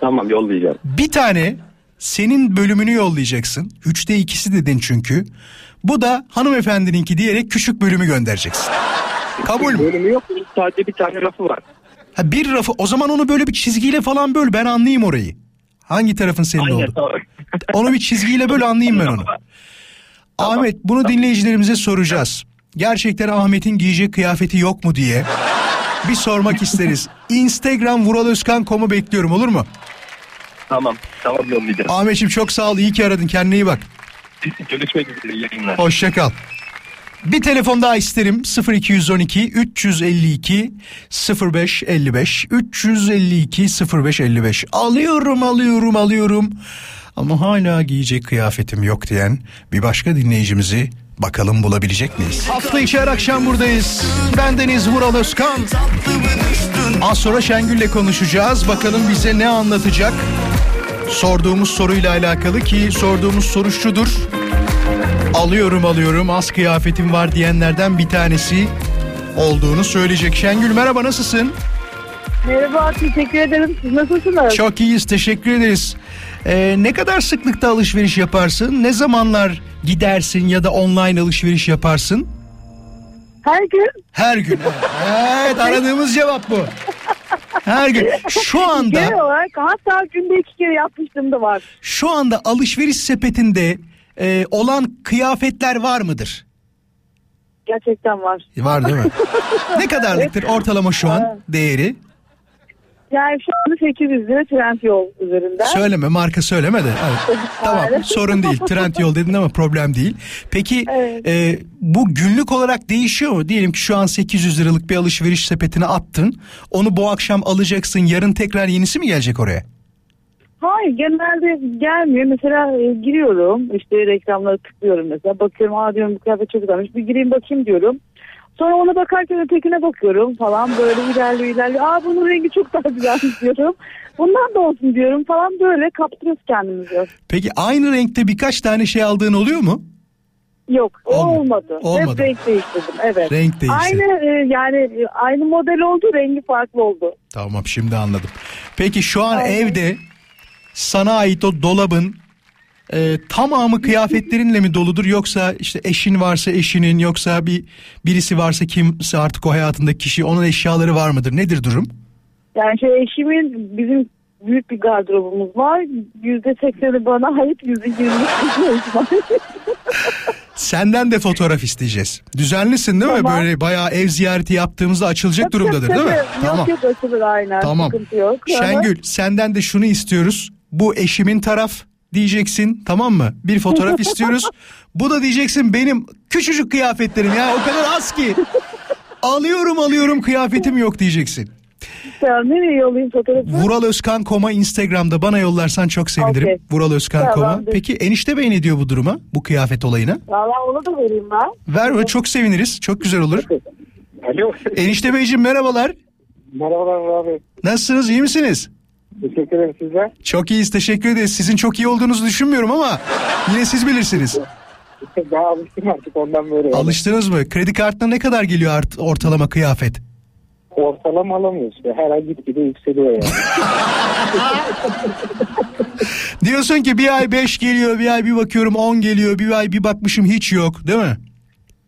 [0.00, 0.78] Tamam yollayacağım.
[0.84, 1.56] Bir tane
[2.04, 3.70] senin bölümünü yollayacaksın.
[3.84, 5.24] Üçte ikisi dedin çünkü.
[5.84, 8.72] Bu da hanımefendininki diyerek küçük bölümü göndereceksin.
[9.44, 9.78] Kabul mü?
[9.78, 10.22] Bölümü yok.
[10.54, 11.58] Sadece bir tane rafı var.
[12.14, 15.36] Ha bir rafı o zaman onu böyle bir çizgiyle falan böl ben anlayayım orayı.
[15.84, 16.92] Hangi tarafın senin Aynen oldu?
[16.94, 17.10] tamam.
[17.72, 19.24] Onu bir çizgiyle böyle anlayayım ben onu.
[20.38, 22.44] Ahmet bunu dinleyicilerimize soracağız.
[22.76, 25.24] Gerçekten Ahmet'in giyecek kıyafeti yok mu diye
[26.08, 27.08] bir sormak isteriz.
[27.28, 29.64] Instagram vuraloskan.com'u bekliyorum olur mu?
[30.68, 30.96] Tamam.
[31.22, 31.90] Tamam yollayacağım.
[31.90, 33.78] Ahmet'ciğim çok sağ ol iyi ki aradın kendine iyi bak.
[34.68, 35.32] Görüşmek üzere.
[35.32, 35.78] iyi yayınlar.
[35.78, 36.30] Hoşça kal.
[37.24, 38.42] Bir telefon daha isterim
[38.72, 40.72] 0212 352
[41.40, 46.50] 0555 352 0555 alıyorum alıyorum alıyorum
[47.16, 49.38] ama hala giyecek kıyafetim yok diyen
[49.72, 52.48] bir başka dinleyicimizi bakalım bulabilecek miyiz?
[52.48, 54.04] Hafta içi her akşam buradayız.
[54.36, 55.60] Bendeniz Vural Özkan.
[57.02, 58.68] Az sonra Şengül'le konuşacağız.
[58.68, 60.12] Bakalım bize ne anlatacak?
[61.08, 64.08] Sorduğumuz soruyla alakalı ki sorduğumuz soru şudur.
[65.34, 68.68] Alıyorum alıyorum az kıyafetim var diyenlerden bir tanesi
[69.36, 70.34] olduğunu söyleyecek.
[70.34, 71.52] Şengül merhaba nasılsın?
[72.48, 73.76] Merhaba teşekkür ederim.
[73.82, 74.54] Siz nasılsınız?
[74.54, 75.96] Çok iyiyiz teşekkür ederiz.
[76.46, 78.82] Ee, ne kadar sıklıkta alışveriş yaparsın?
[78.82, 82.26] Ne zamanlar gidersin ya da online alışveriş yaparsın?
[83.42, 83.86] Her gün.
[84.12, 84.58] Her gün.
[85.46, 86.58] Evet aradığımız cevap bu.
[87.64, 88.08] Her gün.
[88.28, 91.62] Şu anda Genel olarak hatta günde iki kere yapmıştım da var.
[91.80, 93.78] şu anda alışveriş sepetinde
[94.20, 96.46] e, olan kıyafetler var mıdır?
[97.66, 98.42] Gerçekten var.
[98.56, 99.04] Var değil mi?
[99.78, 101.96] ne kadarlıktır ortalama şu an değeri?
[103.14, 105.64] Yani şu anda 800 lira trend yol üzerinde.
[105.64, 106.88] Söyleme marka söyleme de.
[107.28, 107.38] Evet.
[107.64, 108.58] tamam sorun değil.
[108.58, 110.16] Trend yol dedin ama problem değil.
[110.50, 111.28] Peki Evet.
[111.28, 113.48] e, bu günlük olarak değişiyor mu?
[113.48, 116.34] Diyelim ki şu an 800 liralık bir alışveriş sepetine attın.
[116.70, 118.00] Onu bu akşam alacaksın.
[118.00, 119.62] Yarın tekrar yenisi mi gelecek oraya?
[120.60, 122.24] Hayır genelde gelmiyor.
[122.26, 125.40] Mesela e, giriyorum işte reklamları tıklıyorum mesela.
[125.40, 126.94] Bakıyorum aa diyorum bu kıyafet çok güzelmiş.
[126.94, 127.96] Bir gireyim bakayım diyorum.
[128.58, 131.84] Sonra ona bakarken ötekine bakıyorum falan böyle ilerliyor ilerliyor.
[131.86, 133.74] Aa bunun rengi çok daha güzelmiş diyorum.
[134.18, 137.06] Bundan da olsun diyorum falan böyle kaptırıyoruz kendimizi.
[137.28, 139.82] Peki aynı renkte birkaç tane şey aldığın oluyor mu?
[140.68, 141.78] Yok o Olmadı.
[141.82, 142.10] olmadı.
[142.12, 143.32] Hep renk değiştirdim evet.
[143.32, 143.78] Renk değişti.
[143.82, 147.14] Aynı e, yani e, aynı model oldu rengi farklı oldu.
[147.34, 148.30] Tamam şimdi anladım.
[148.76, 149.50] Peki şu an Aynen.
[149.66, 149.96] evde
[150.74, 152.14] sana ait o dolabın
[152.92, 157.64] e, tamamı kıyafetlerinle mi doludur yoksa işte eşin varsa eşinin yoksa bir
[158.06, 161.36] birisi varsa kimse artık o hayatındaki kişi onun eşyaları var mıdır?
[161.36, 161.88] Nedir durum?
[162.54, 164.08] Yani şey eşimin bizim
[164.46, 165.80] büyük bir gardırobumuz var.
[166.22, 168.12] Yüzde sekseni bana ait, yüzde yirmi
[170.54, 172.22] Senden de fotoğraf isteyeceğiz.
[172.36, 173.22] Düzenlisin değil mi?
[173.22, 173.40] Tamam.
[173.40, 176.10] Böyle bayağı ev ziyareti yaptığımızda açılacak durumdadır değil mi?
[176.10, 176.68] Yok Tamam.
[176.68, 177.60] yok açılır aynen.
[177.60, 177.90] Tamam.
[177.90, 178.38] Sıkıntı yok.
[178.58, 180.50] Şengül senden de şunu istiyoruz.
[180.72, 181.72] Bu eşimin taraf
[182.14, 183.34] diyeceksin tamam mı?
[183.44, 184.50] Bir fotoğraf istiyoruz.
[184.94, 188.34] Bu da diyeceksin benim küçücük kıyafetlerim ya o kadar az ki.
[189.22, 191.50] Alıyorum alıyorum kıyafetim yok diyeceksin.
[192.20, 193.48] Tamam nereye yollayayım fotoğrafı?
[193.50, 196.42] Vural Özkan Koma Instagram'da bana yollarsan çok sevinirim.
[196.42, 196.58] Okey.
[196.70, 197.60] Vural Özkan Koma.
[197.72, 199.18] Peki enişte bey ne diyor bu duruma?
[199.34, 200.18] Bu kıyafet olayına?
[200.28, 201.74] Valla onu da vereyim ben.
[201.74, 202.80] Ver ve çok seviniriz.
[202.80, 203.38] Çok güzel olur.
[204.24, 204.52] Alo.
[204.76, 205.92] Enişte beyciğim merhabalar.
[206.52, 207.40] Merhabalar abi.
[207.64, 208.70] Nasılsınız iyi misiniz?
[209.20, 210.10] Teşekkür ederim sizler.
[210.22, 211.36] Çok iyiyiz teşekkür ederiz.
[211.36, 213.00] Sizin çok iyi olduğunuzu düşünmüyorum ama
[213.52, 214.38] yine siz bilirsiniz.
[215.30, 216.70] Daha alıştım artık ondan böyle.
[216.70, 217.48] Alıştınız mı?
[217.48, 220.00] Kredi kartına ne kadar geliyor art, ortalama kıyafet?
[220.70, 221.74] Ortalama alamıyoruz.
[221.76, 221.92] işte.
[221.96, 223.24] Her ay gitgide yükseliyor yani.
[226.44, 229.84] Diyorsun ki bir ay 5 geliyor, bir ay bir bakıyorum 10 geliyor, bir ay bir
[229.84, 231.16] bakmışım hiç yok değil mi?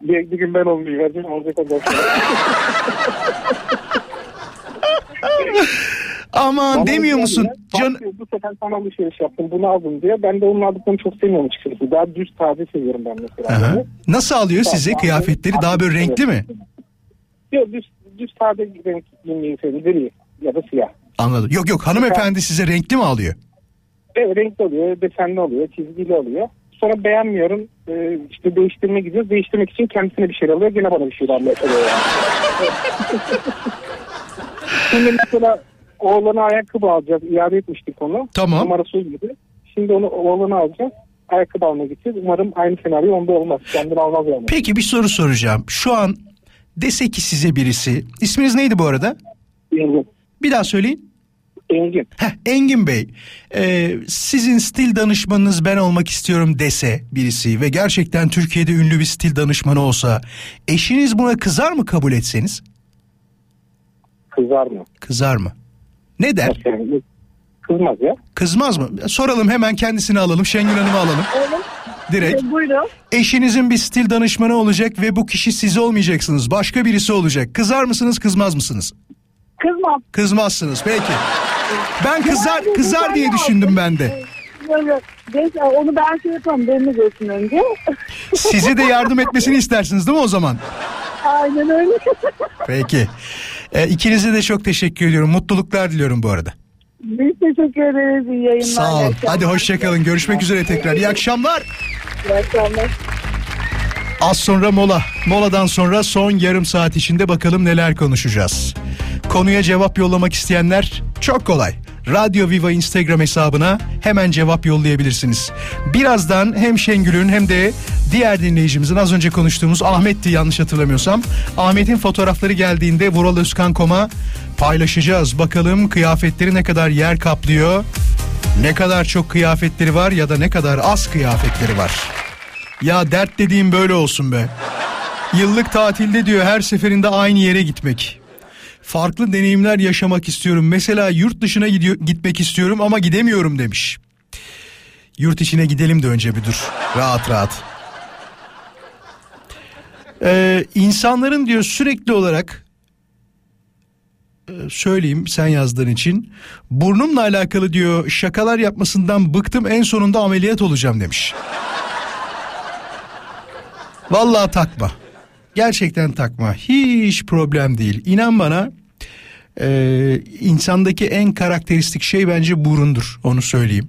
[0.09, 1.33] bir, bir gün ben olmayı vereceğim.
[1.33, 1.75] Olacak o da.
[6.33, 7.49] Aman Bana demiyor geldi musun?
[7.81, 7.97] Can...
[8.19, 9.51] Bu sefer sana alışveriş yaptım.
[9.51, 10.23] Bunu aldım diye.
[10.23, 11.91] Ben de onun aldıklarını çok sevmiyorum açıkçası.
[11.91, 13.57] Daha düz taze seviyorum ben mesela.
[13.57, 13.85] Aha.
[14.09, 14.99] Nasıl alıyor Tamam.
[15.01, 15.55] kıyafetleri?
[15.63, 16.45] Daha böyle renkli mi?
[17.53, 19.93] Yok düz, düz taze renk giymeyi seviyorum.
[19.93, 20.11] Gri
[20.43, 20.89] ya da siyah.
[21.19, 21.49] Anladım.
[21.53, 23.35] Yok yok hanımefendi size renkli mi alıyor?
[24.15, 26.49] Evet renkli oluyor, desenli oluyor, çizgili oluyor.
[26.73, 27.69] Sonra beğenmiyorum.
[27.89, 29.31] Ee, işte değiştirmeye gidiyoruz.
[29.31, 30.71] Değiştirmek için kendisine bir şey alıyor.
[30.71, 32.03] Gene bana bir şey almaya çalışıyor yani.
[34.91, 35.63] Şimdi mesela
[35.99, 37.23] oğlana ayakkabı alacağız.
[37.31, 38.29] İade etmiştik onu.
[38.35, 38.65] Tamam.
[38.65, 39.37] Numarası gibi.
[39.75, 40.93] Şimdi onu oğlana alacağız.
[41.29, 42.19] Ayakkabı almaya gideceğiz.
[42.23, 43.61] Umarım aynı senaryo onda olmaz.
[43.73, 44.47] Kendini almaz yani.
[44.47, 45.65] Peki bir soru soracağım.
[45.69, 46.17] Şu an
[46.77, 48.05] dese ki size birisi.
[48.21, 49.17] İsminiz neydi bu arada?
[49.73, 50.07] Engin.
[50.43, 51.11] Bir daha söyleyin.
[51.71, 52.09] Engin.
[52.17, 53.09] Heh, Engin Bey,
[53.55, 59.37] e, sizin stil danışmanınız ben olmak istiyorum dese birisi ve gerçekten Türkiye'de ünlü bir stil
[59.37, 60.21] danışmanı olsa
[60.69, 62.63] eşiniz buna kızar mı kabul etseniz?
[64.31, 64.85] Kızar mı?
[65.01, 65.53] Kızar mı?
[66.21, 66.63] Ne der?
[67.63, 68.15] Kızmaz ya.
[68.35, 68.89] Kızmaz mı?
[69.09, 70.47] Soralım hemen kendisini alalım.
[70.47, 71.25] Şengül Hanım'ı alalım.
[72.13, 72.43] Direkt.
[72.43, 72.89] Buyurun.
[73.13, 76.51] Eşinizin bir stil danışmanı olacak ve bu kişi siz olmayacaksınız.
[76.51, 77.55] Başka birisi olacak.
[77.55, 78.93] Kızar mısınız, kızmaz mısınız?
[79.63, 80.03] Kızmam.
[80.13, 80.83] Kızmazsınız.
[80.85, 81.13] Peki.
[82.05, 84.23] Ben kızar Yani kızar diye düşündüm ben de.
[85.35, 86.67] Neyse, onu ben şey yapamam.
[86.67, 87.63] Benimle görsün önce.
[88.35, 90.57] Size de yardım etmesini istersiniz değil mi o zaman?
[91.25, 91.93] Aynen öyle.
[92.67, 93.09] Peki.
[93.73, 95.31] E, ikinize de çok teşekkür ediyorum.
[95.31, 96.53] Mutluluklar diliyorum bu arada.
[97.03, 98.27] Biz teşekkür ederiz.
[98.29, 98.67] İyi yayınlar.
[98.67, 99.01] Sağ ol.
[99.01, 99.35] iyi akşamlar.
[99.37, 100.05] Hadi hoşçakalın.
[100.05, 100.97] Görüşmek üzere tekrar.
[100.97, 101.63] İyi akşamlar.
[102.29, 102.91] İyi akşamlar.
[104.21, 105.03] Az sonra mola.
[105.27, 108.75] Moladan sonra son yarım saat içinde bakalım neler konuşacağız.
[109.29, 111.75] Konuya cevap yollamak isteyenler çok kolay.
[112.09, 115.51] Radyo Viva Instagram hesabına hemen cevap yollayabilirsiniz.
[115.95, 117.73] Birazdan hem Şengül'ün hem de
[118.13, 121.23] diğer dinleyicimizin az önce konuştuğumuz Ahmet'ti yanlış hatırlamıyorsam.
[121.57, 124.09] Ahmet'in fotoğrafları geldiğinde Vural Özkan.com'a
[124.57, 125.39] paylaşacağız.
[125.39, 127.85] Bakalım kıyafetleri ne kadar yer kaplıyor.
[128.61, 131.93] Ne kadar çok kıyafetleri var ya da ne kadar az kıyafetleri var.
[132.83, 134.49] Ya dert dediğim böyle olsun be.
[135.35, 138.21] Yıllık tatilde diyor her seferinde aynı yere gitmek.
[138.87, 140.69] Farklı deneyimler yaşamak istiyorum.
[140.69, 143.99] Mesela yurt dışına gidiyor, gitmek istiyorum ama gidemiyorum demiş.
[145.19, 146.71] Yurt içine gidelim de önce bir dur.
[146.97, 147.63] Rahat rahat.
[150.23, 152.67] Ee, insanların diyor sürekli olarak
[154.49, 156.33] e, söyleyeyim sen yazdığın için
[156.71, 161.35] burnumla alakalı diyor şakalar yapmasından bıktım en sonunda ameliyat olacağım demiş.
[164.11, 165.06] Vallahi takma.
[165.57, 166.55] Gerçekten takma.
[166.55, 168.03] Hiç problem değil.
[168.07, 168.73] İnan bana
[169.61, 173.21] e, insandaki en karakteristik şey bence burundur.
[173.25, 173.89] Onu söyleyeyim.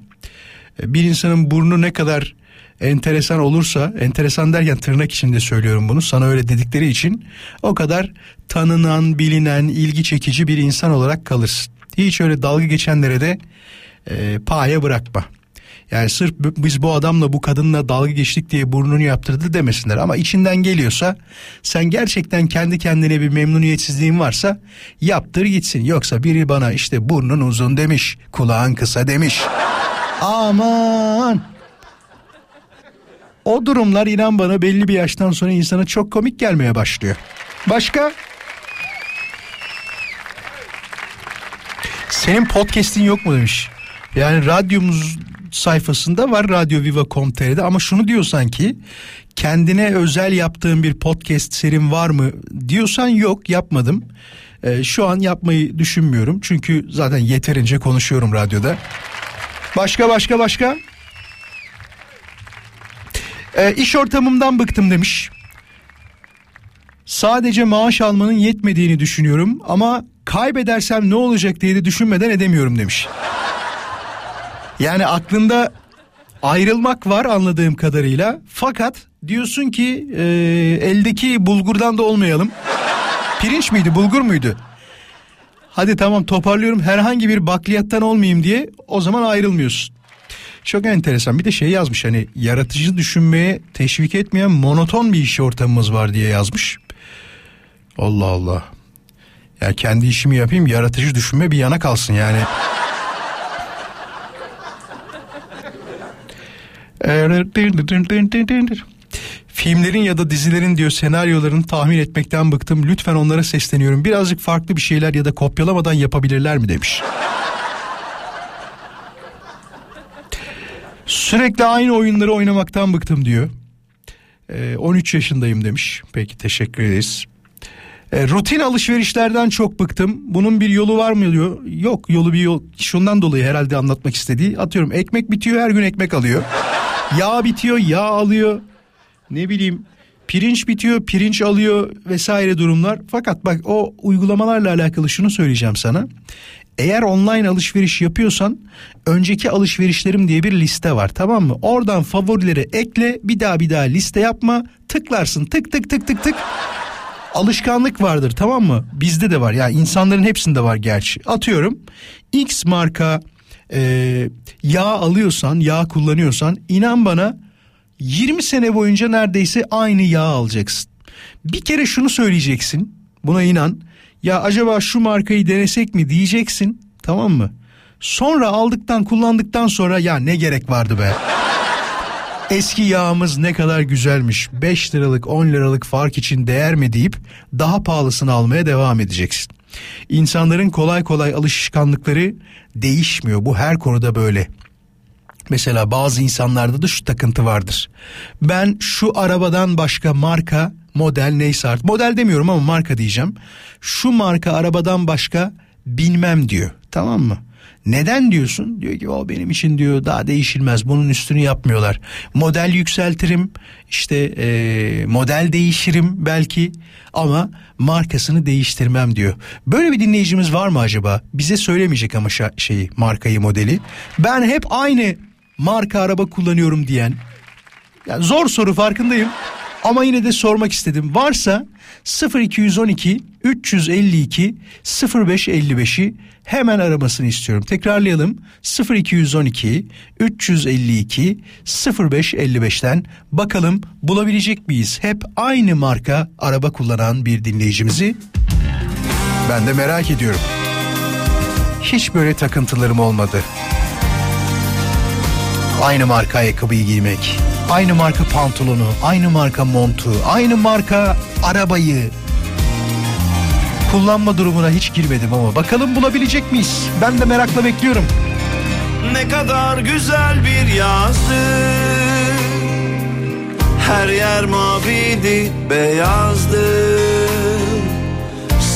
[0.83, 2.35] E, Bir insanın burnu ne kadar
[2.81, 6.01] enteresan olursa, enteresan derken tırnak içinde söylüyorum bunu.
[6.01, 7.25] Sana öyle dedikleri için
[7.61, 8.11] o kadar
[8.49, 11.73] tanınan, bilinen, ilgi çekici bir insan olarak kalırsın.
[11.97, 13.37] Hiç öyle dalga geçenlere de
[14.09, 15.25] e, paye bırakma.
[15.91, 19.97] Yani sırf biz bu adamla bu kadınla dalga geçtik diye burnunu yaptırdı demesinler.
[19.97, 21.15] Ama içinden geliyorsa
[21.63, 24.59] sen gerçekten kendi kendine bir memnuniyetsizliğin varsa
[25.01, 25.85] yaptır gitsin.
[25.85, 29.41] Yoksa biri bana işte burnun uzun demiş, kulağın kısa demiş.
[30.21, 31.41] Aman!
[33.45, 37.15] O durumlar inan bana belli bir yaştan sonra insana çok komik gelmeye başlıyor.
[37.69, 38.11] Başka?
[42.09, 43.69] Senin podcast'in yok mu demiş.
[44.15, 45.17] Yani radyomuz
[45.51, 48.77] sayfasında var radyoviva.com.tr'de ama şunu diyorsan ki
[49.35, 52.31] kendine özel yaptığın bir podcast serim var mı
[52.67, 54.03] diyorsan yok yapmadım.
[54.63, 58.77] Ee, şu an yapmayı düşünmüyorum çünkü zaten yeterince konuşuyorum radyoda.
[59.77, 60.77] Başka başka başka?
[63.57, 65.29] Ee, iş ortamımdan bıktım demiş.
[67.05, 73.07] Sadece maaş almanın yetmediğini düşünüyorum ama kaybedersem ne olacak diye de düşünmeden edemiyorum demiş.
[74.79, 75.71] Yani aklında
[76.43, 78.39] ayrılmak var anladığım kadarıyla.
[78.49, 78.95] Fakat
[79.27, 80.23] diyorsun ki e,
[80.81, 82.51] eldeki bulgurdan da olmayalım.
[83.41, 84.57] Pirinç miydi bulgur muydu?
[85.69, 89.95] Hadi tamam toparlıyorum herhangi bir bakliyattan olmayayım diye o zaman ayrılmıyorsun.
[90.63, 95.93] Çok enteresan bir de şey yazmış hani yaratıcı düşünmeye teşvik etmeyen monoton bir iş ortamımız
[95.93, 96.77] var diye yazmış.
[97.97, 98.63] Allah Allah.
[99.61, 102.39] Ya kendi işimi yapayım yaratıcı düşünme bir yana kalsın yani.
[109.47, 112.87] Filmlerin ya da dizilerin diyor senaryolarını tahmin etmekten bıktım.
[112.87, 114.05] Lütfen onlara sesleniyorum.
[114.05, 117.01] Birazcık farklı bir şeyler ya da kopyalamadan yapabilirler mi demiş.
[121.05, 123.49] Sürekli aynı oyunları oynamaktan bıktım diyor.
[124.49, 126.01] Ee, 13 yaşındayım demiş.
[126.13, 127.25] Peki teşekkür ederiz.
[128.11, 130.17] E, rutin alışverişlerden çok bıktım.
[130.23, 131.57] Bunun bir yolu var mı diyor.
[131.65, 132.63] Yok yolu bir yol.
[132.77, 134.57] Şundan dolayı herhalde anlatmak istediği.
[134.57, 136.43] Atıyorum ekmek bitiyor her gün ekmek alıyor.
[137.19, 138.61] Yağ bitiyor yağ alıyor.
[139.31, 139.85] Ne bileyim
[140.27, 142.99] pirinç bitiyor pirinç alıyor vesaire durumlar.
[143.11, 146.07] Fakat bak o uygulamalarla alakalı şunu söyleyeceğim sana.
[146.77, 148.57] Eğer online alışveriş yapıyorsan
[149.05, 151.57] önceki alışverişlerim diye bir liste var tamam mı?
[151.61, 156.35] Oradan favorileri ekle bir daha bir daha liste yapma tıklarsın tık tık tık tık tık
[157.33, 158.85] alışkanlık vardır tamam mı?
[158.93, 161.19] Bizde de var yani insanların hepsinde var gerçi.
[161.25, 161.79] Atıyorum
[162.31, 163.19] X marka
[163.73, 164.29] e,
[164.63, 167.37] yağ alıyorsan yağ kullanıyorsan inan bana
[167.99, 170.91] 20 sene boyunca neredeyse aynı yağ alacaksın.
[171.45, 173.81] Bir kere şunu söyleyeceksin buna inan
[174.23, 177.53] ya acaba şu markayı denesek mi diyeceksin tamam mı?
[177.99, 181.13] Sonra aldıktan kullandıktan sonra ya ne gerek vardı be.
[182.49, 187.17] Eski yağımız ne kadar güzelmiş 5 liralık 10 liralık fark için değer mi deyip
[187.59, 189.56] daha pahalısını almaya devam edeceksin.
[190.09, 192.35] İnsanların kolay kolay alışkanlıkları
[192.75, 194.47] değişmiyor bu her konuda böyle.
[195.49, 197.89] Mesela bazı insanlarda da şu takıntı vardır.
[198.41, 203.35] Ben şu arabadan başka marka model neyse artık model demiyorum ama marka diyeceğim.
[203.81, 205.53] Şu marka arabadan başka
[205.85, 207.37] bilmem diyor tamam mı?
[207.87, 208.81] Neden diyorsun?
[208.81, 211.99] Diyor ki o benim için diyor daha değişilmez bunun üstünü yapmıyorlar.
[212.33, 213.51] Model yükseltirim
[213.89, 216.71] işte e, model değişirim belki
[217.13, 219.33] ama markasını değiştirmem diyor.
[219.67, 221.21] Böyle bir dinleyicimiz var mı acaba?
[221.33, 223.79] Bize söylemeyecek ama şeyi markayı modeli.
[224.19, 225.15] Ben hep aynı
[225.57, 227.13] marka araba kullanıyorum diyen.
[228.07, 229.29] Yani zor soru farkındayım.
[229.87, 231.15] Ama yine de sormak istedim.
[231.15, 231.65] Varsa
[232.35, 236.13] 0212 352 0555'i
[236.43, 237.63] hemen aramasını istiyorum.
[237.63, 238.37] Tekrarlayalım.
[238.95, 239.85] 0212
[240.19, 244.99] 352 0555'ten bakalım bulabilecek miyiz?
[245.01, 248.15] Hep aynı marka araba kullanan bir dinleyicimizi.
[249.49, 250.39] Ben de merak ediyorum.
[251.81, 253.43] Hiç böyle takıntılarım olmadı.
[255.83, 257.39] Aynı marka ayakkabıyı giymek,
[257.71, 262.09] aynı marka pantolonu, aynı marka montu, aynı marka arabayı
[263.91, 266.89] kullanma durumuna hiç girmedim ama bakalım bulabilecek miyiz?
[267.01, 268.05] Ben de merakla bekliyorum.
[269.13, 271.33] Ne kadar güzel bir yazdı
[273.87, 276.99] Her yer maviydi, beyazdı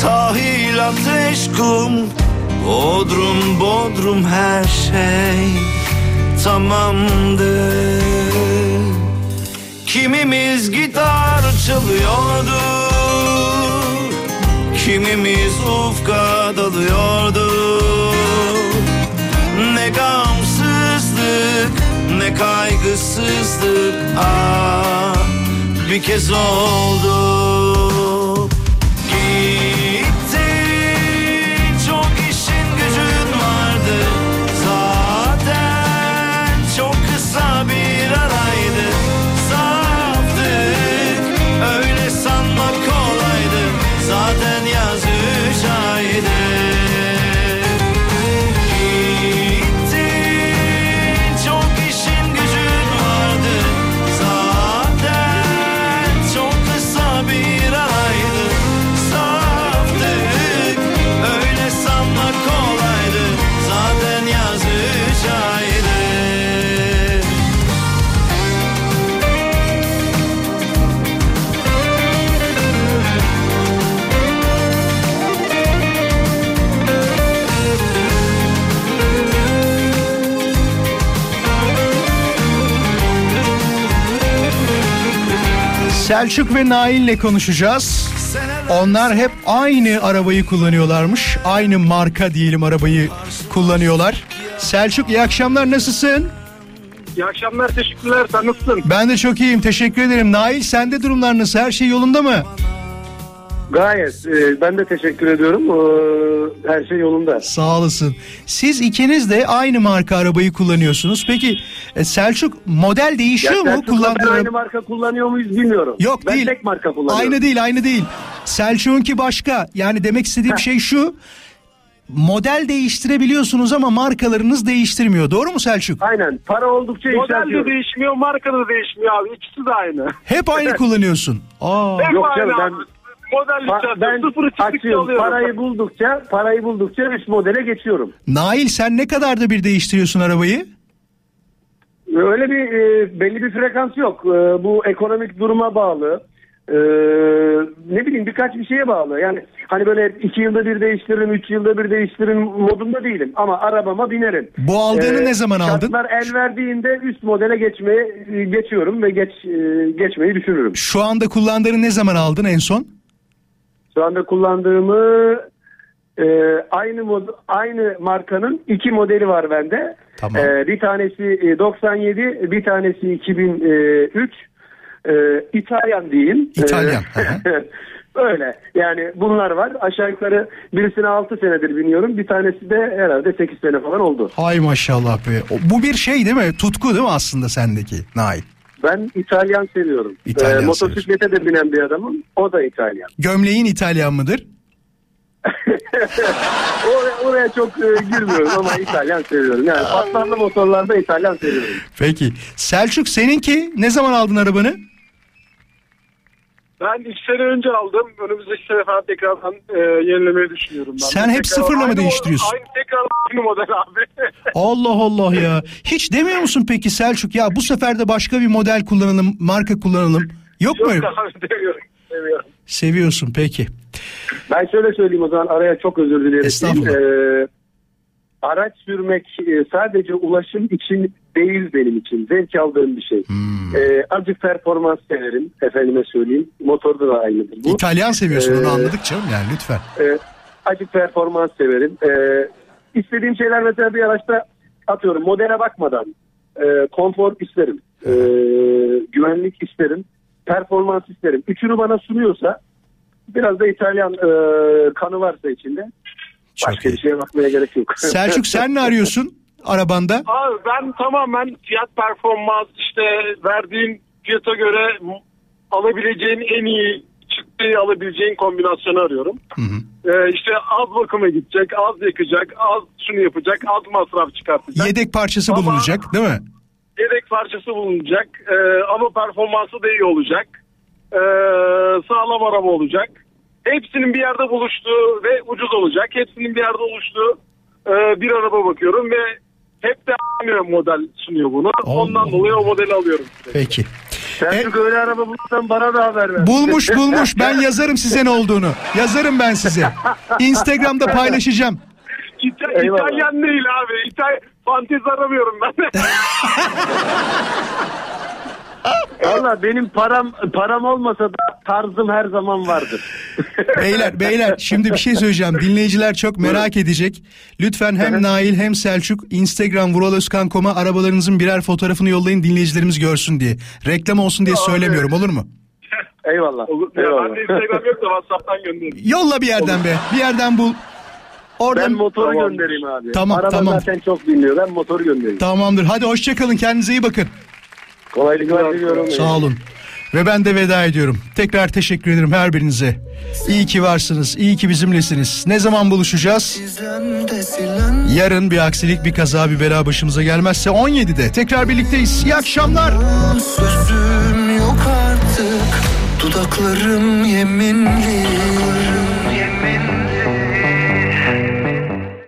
[0.02, 1.92] Sahil, ateş, kum
[2.68, 5.64] Bodrum, bodrum her şey
[6.44, 8.01] tamamdı
[9.94, 12.62] Kimimiz gitar çalıyordu?
[14.86, 17.48] Kimimiz ufka dalıyordu?
[19.74, 21.72] Ne gamsızlık
[22.18, 25.16] ne kaygısızlık Ah
[25.90, 27.22] bir kez oldu
[86.12, 88.10] Selçuk ve Nail'le konuşacağız.
[88.70, 91.38] Onlar hep aynı arabayı kullanıyorlarmış.
[91.46, 93.10] Aynı marka diyelim arabayı
[93.50, 94.24] kullanıyorlar.
[94.58, 96.30] Selçuk iyi akşamlar nasılsın?
[97.18, 98.82] İyi akşamlar teşekkürler sen nasılsın?
[98.86, 100.32] Ben de çok iyiyim teşekkür ederim.
[100.32, 101.60] Nail sende durumlar nasıl?
[101.60, 102.44] Her şey yolunda mı?
[103.72, 107.40] Gayet e, ben de teşekkür ediyorum Ee, her şey yolunda.
[107.40, 108.16] Sağ olasın.
[108.46, 111.26] Siz ikiniz de aynı marka arabayı kullanıyorsunuz.
[111.28, 111.58] Peki
[111.96, 115.96] e, Selçuk model değişiyor mu Selçuk'la kullandığın ben aynı marka kullanıyor muyuz bilmiyorum.
[116.00, 116.46] Yok ben değil.
[116.48, 117.20] tek marka kullanıyorum.
[117.34, 118.04] Aynı değil aynı değil.
[118.46, 119.68] Selçuk'unki başka.
[119.76, 121.16] Yani demek istediğim şey şu.
[122.10, 125.32] Model değiştirebiliyorsunuz ama markalarınız değiştirmiyor.
[125.32, 126.04] Doğru mu Selçuk?
[126.04, 127.72] Aynen para oldukça Model de yükseltiyorum.
[127.72, 129.30] değişmiyor, marka da değişmiyor abi.
[129.36, 130.08] İkisi de aynı.
[130.24, 131.42] Hep aynı kullanıyorsun.
[131.62, 131.98] Aa.
[132.02, 132.74] Hep Yok aynı canım, abi.
[132.80, 133.01] ben-
[133.34, 134.02] Model yükseltiyorum.
[134.02, 135.24] ben Sıfırı çıktıkça açıyorum alıyorum.
[135.26, 138.14] parayı buldukça parayı buldukça üst modele geçiyorum.
[138.28, 140.66] Nail sen ne kadar da bir değiştiriyorsun arabayı?
[142.16, 144.22] Öyle bir e, belli bir frekans yok.
[144.26, 144.30] E,
[144.64, 146.24] bu ekonomik duruma bağlı.
[146.70, 146.76] E,
[147.96, 149.20] ne bileyim birkaç bir şeye bağlı.
[149.20, 153.32] Yani hani böyle iki yılda bir değiştiririm, üç yılda bir değiştiririm modunda değilim.
[153.36, 154.50] Ama arabama binerim.
[154.58, 155.72] Bu aldığını E, ne zaman aldın?
[155.92, 160.76] Şartlar el verdiğinde üst modele geçmeye geçiyorum ve geç e, geçmeyi düşünürüm.
[160.76, 162.86] Şu anda kullandığını ne zaman aldın en son?
[163.94, 165.36] Şu anda kullandığımı
[166.20, 166.26] e,
[166.72, 169.96] aynı mod aynı markanın iki modeli var bende.
[170.18, 170.46] Tamam.
[170.46, 174.32] E, bir tanesi e, 97, bir tanesi 2003.
[175.06, 175.14] E,
[175.54, 176.52] İtalyan diyeyim.
[176.56, 177.04] İtalyan,
[177.46, 177.50] E,
[178.16, 178.54] Öyle.
[178.76, 179.72] Yani bunlar var.
[179.82, 182.18] Aşağı yukarı birisine 6 senedir biniyorum.
[182.18, 184.30] Bir tanesi de herhalde 8 sene falan oldu.
[184.36, 185.58] Hay maşallah be.
[185.72, 186.58] Bu bir şey değil mi?
[186.58, 188.42] Tutku değil mi aslında sendeki Nail?
[188.84, 190.16] Ben İtalyan seviyorum.
[190.26, 192.24] İtalyan E, motosiklete de binen bir adamım.
[192.36, 193.10] O da İtalyan.
[193.20, 194.46] Gömleğin İtalyan mıdır?
[196.86, 199.64] oraya, oraya çok e, girmiyorum ama İtalyan seviyorum.
[199.66, 201.74] Yani patlarlı motorlarda İtalyan seviyorum.
[202.00, 202.34] Peki.
[202.56, 204.76] Selçuk seninki ne zaman aldın arabanı?
[206.82, 208.08] Ben iki sene önce aldım.
[208.26, 210.94] Önümüzdeki sene falan tekrardan e, yenilemeyi düşünüyorum.
[211.02, 211.06] Ben.
[211.06, 212.48] Sen hep Tekrar- sıfırla mı değiştiriyorsun?
[212.54, 213.00] Aynı tekrar
[213.32, 214.06] aynı model abi.
[214.56, 215.62] Allah Allah ya.
[215.84, 220.28] Hiç demiyor musun peki Selçuk ya bu sefer de başka bir model kullanalım, marka kullanalım.
[220.60, 220.86] Yok mu?
[220.92, 221.06] öyle?
[221.06, 221.82] Yok abi demiyorum.
[222.12, 222.46] demiyorum.
[222.66, 223.68] Seviyorsun peki.
[224.52, 226.46] Ben şöyle söyleyeyim o zaman araya çok özür dilerim.
[226.46, 226.92] Estağfurullah.
[226.92, 227.48] Ee,
[228.42, 232.28] araç sürmek e, sadece ulaşım için değil benim için.
[232.28, 233.24] Zevk aldığım bir şey.
[233.28, 233.76] Hmm.
[233.76, 235.52] Ee, azıcık performans severim.
[235.62, 236.50] Efendime söyleyeyim.
[236.64, 237.70] Motorda da aynıdır bu.
[237.70, 239.80] İtalyan seviyorsun onu Ee, anladık canım yani lütfen.
[240.00, 240.18] e,
[240.66, 241.98] azıcık performans severim.
[242.04, 242.10] E,
[243.00, 244.46] istediğim şeyler mesela bir araçta
[244.88, 246.16] atıyorum modele bakmadan
[246.64, 247.82] e, konfor isterim.
[248.06, 248.12] E,
[249.12, 250.06] güvenlik isterim.
[250.46, 251.44] Performans isterim.
[251.48, 252.60] Üçünü bana sunuyorsa
[253.28, 254.28] biraz da İtalyan e,
[254.94, 255.92] kanı varsa içinde
[256.68, 257.94] başka bir şeye bakmaya gerek yok.
[257.98, 259.34] Selçuk sen ne arıyorsun
[259.66, 260.16] arabanda?
[260.16, 263.02] Abi ben tamamen fiyat performans işte
[263.46, 265.00] verdiğin fiyata göre
[265.72, 267.06] alabileceğin en iyi
[267.36, 269.36] çıktığı alabileceğin kombinasyonu arıyorum.
[270.06, 274.88] Ee, işte az bakıma gidecek, az yakacak, az şunu yapacak, az masraf çıkartacak.
[274.88, 276.40] Yedek parçası Ama- bulunacak değil mi?
[277.00, 280.48] Yedek parçası bulunacak Ee, ama performansı da iyi olacak.
[281.14, 281.18] Ee,
[282.08, 283.10] sağlam araba olacak.
[283.64, 286.10] Hepsinin bir yerde buluştuğu ve ucuz olacak.
[286.12, 287.38] Hepsinin bir yerde oluştuğu
[287.88, 289.38] e, bir araba bakıyorum ve
[289.82, 291.72] hep de aynı model sunuyor bunu.
[291.86, 293.26] Ondan dolayı o modeli alıyorum.
[293.54, 293.84] Peki.
[294.40, 296.48] Selçuk öyle araba bulursan bana da haber ver.
[296.48, 298.70] Bulmuş bulmuş ben yazarım size ne olduğunu.
[298.98, 299.90] Yazarım ben size.
[300.40, 301.80] Instagram'da paylaşacağım.
[302.44, 303.94] İta- İtalyan değil abi.
[304.08, 305.74] İtal fantezi aramıyorum ben.
[309.26, 313.02] Valla benim param param olmasa da tarzım her zaman vardır.
[313.82, 315.62] Beyler beyler şimdi bir şey söyleyeceğim.
[315.62, 317.24] Dinleyiciler çok merak edecek.
[317.60, 323.58] Lütfen hem Nail hem Selçuk Instagram vuraloskan.com'a arabalarınızın birer fotoğrafını yollayın dinleyicilerimiz görsün diye.
[323.88, 325.48] Reklam olsun diye söylemiyorum olur mu?
[326.26, 326.68] Eyvallah.
[326.70, 328.98] Ya ben de Instagram yok da WhatsApp'tan gönderirim.
[329.04, 329.96] Yolla bir yerden be.
[330.14, 330.74] Bir yerden bul.
[331.60, 331.86] Oradan...
[331.86, 333.12] Ben motoru göndereyim abi.
[333.12, 333.80] Tamam, Araba tamam.
[333.80, 334.58] zaten çok dinliyor.
[334.58, 335.38] Ben motoru göndereyim.
[335.38, 335.84] Tamamdır.
[335.84, 336.56] Hadi hoşçakalın.
[336.56, 337.28] Kendinize iyi bakın.
[338.14, 339.12] Kolaylıklar diliyorum.
[339.12, 339.56] Sağ olun.
[340.14, 341.18] Ve ben de veda ediyorum.
[341.36, 343.00] Tekrar teşekkür ederim her birinize.
[343.48, 344.38] İyi ki varsınız.
[344.38, 345.44] iyi ki bizimlesiniz.
[345.48, 346.60] Ne zaman buluşacağız?
[348.16, 352.24] Yarın bir aksilik, bir kaza, bir bela başımıza gelmezse 17'de tekrar birlikteyiz.
[352.24, 352.94] İyi akşamlar.
[353.58, 358.26] Sözüm yok artık Dudaklarım yeminli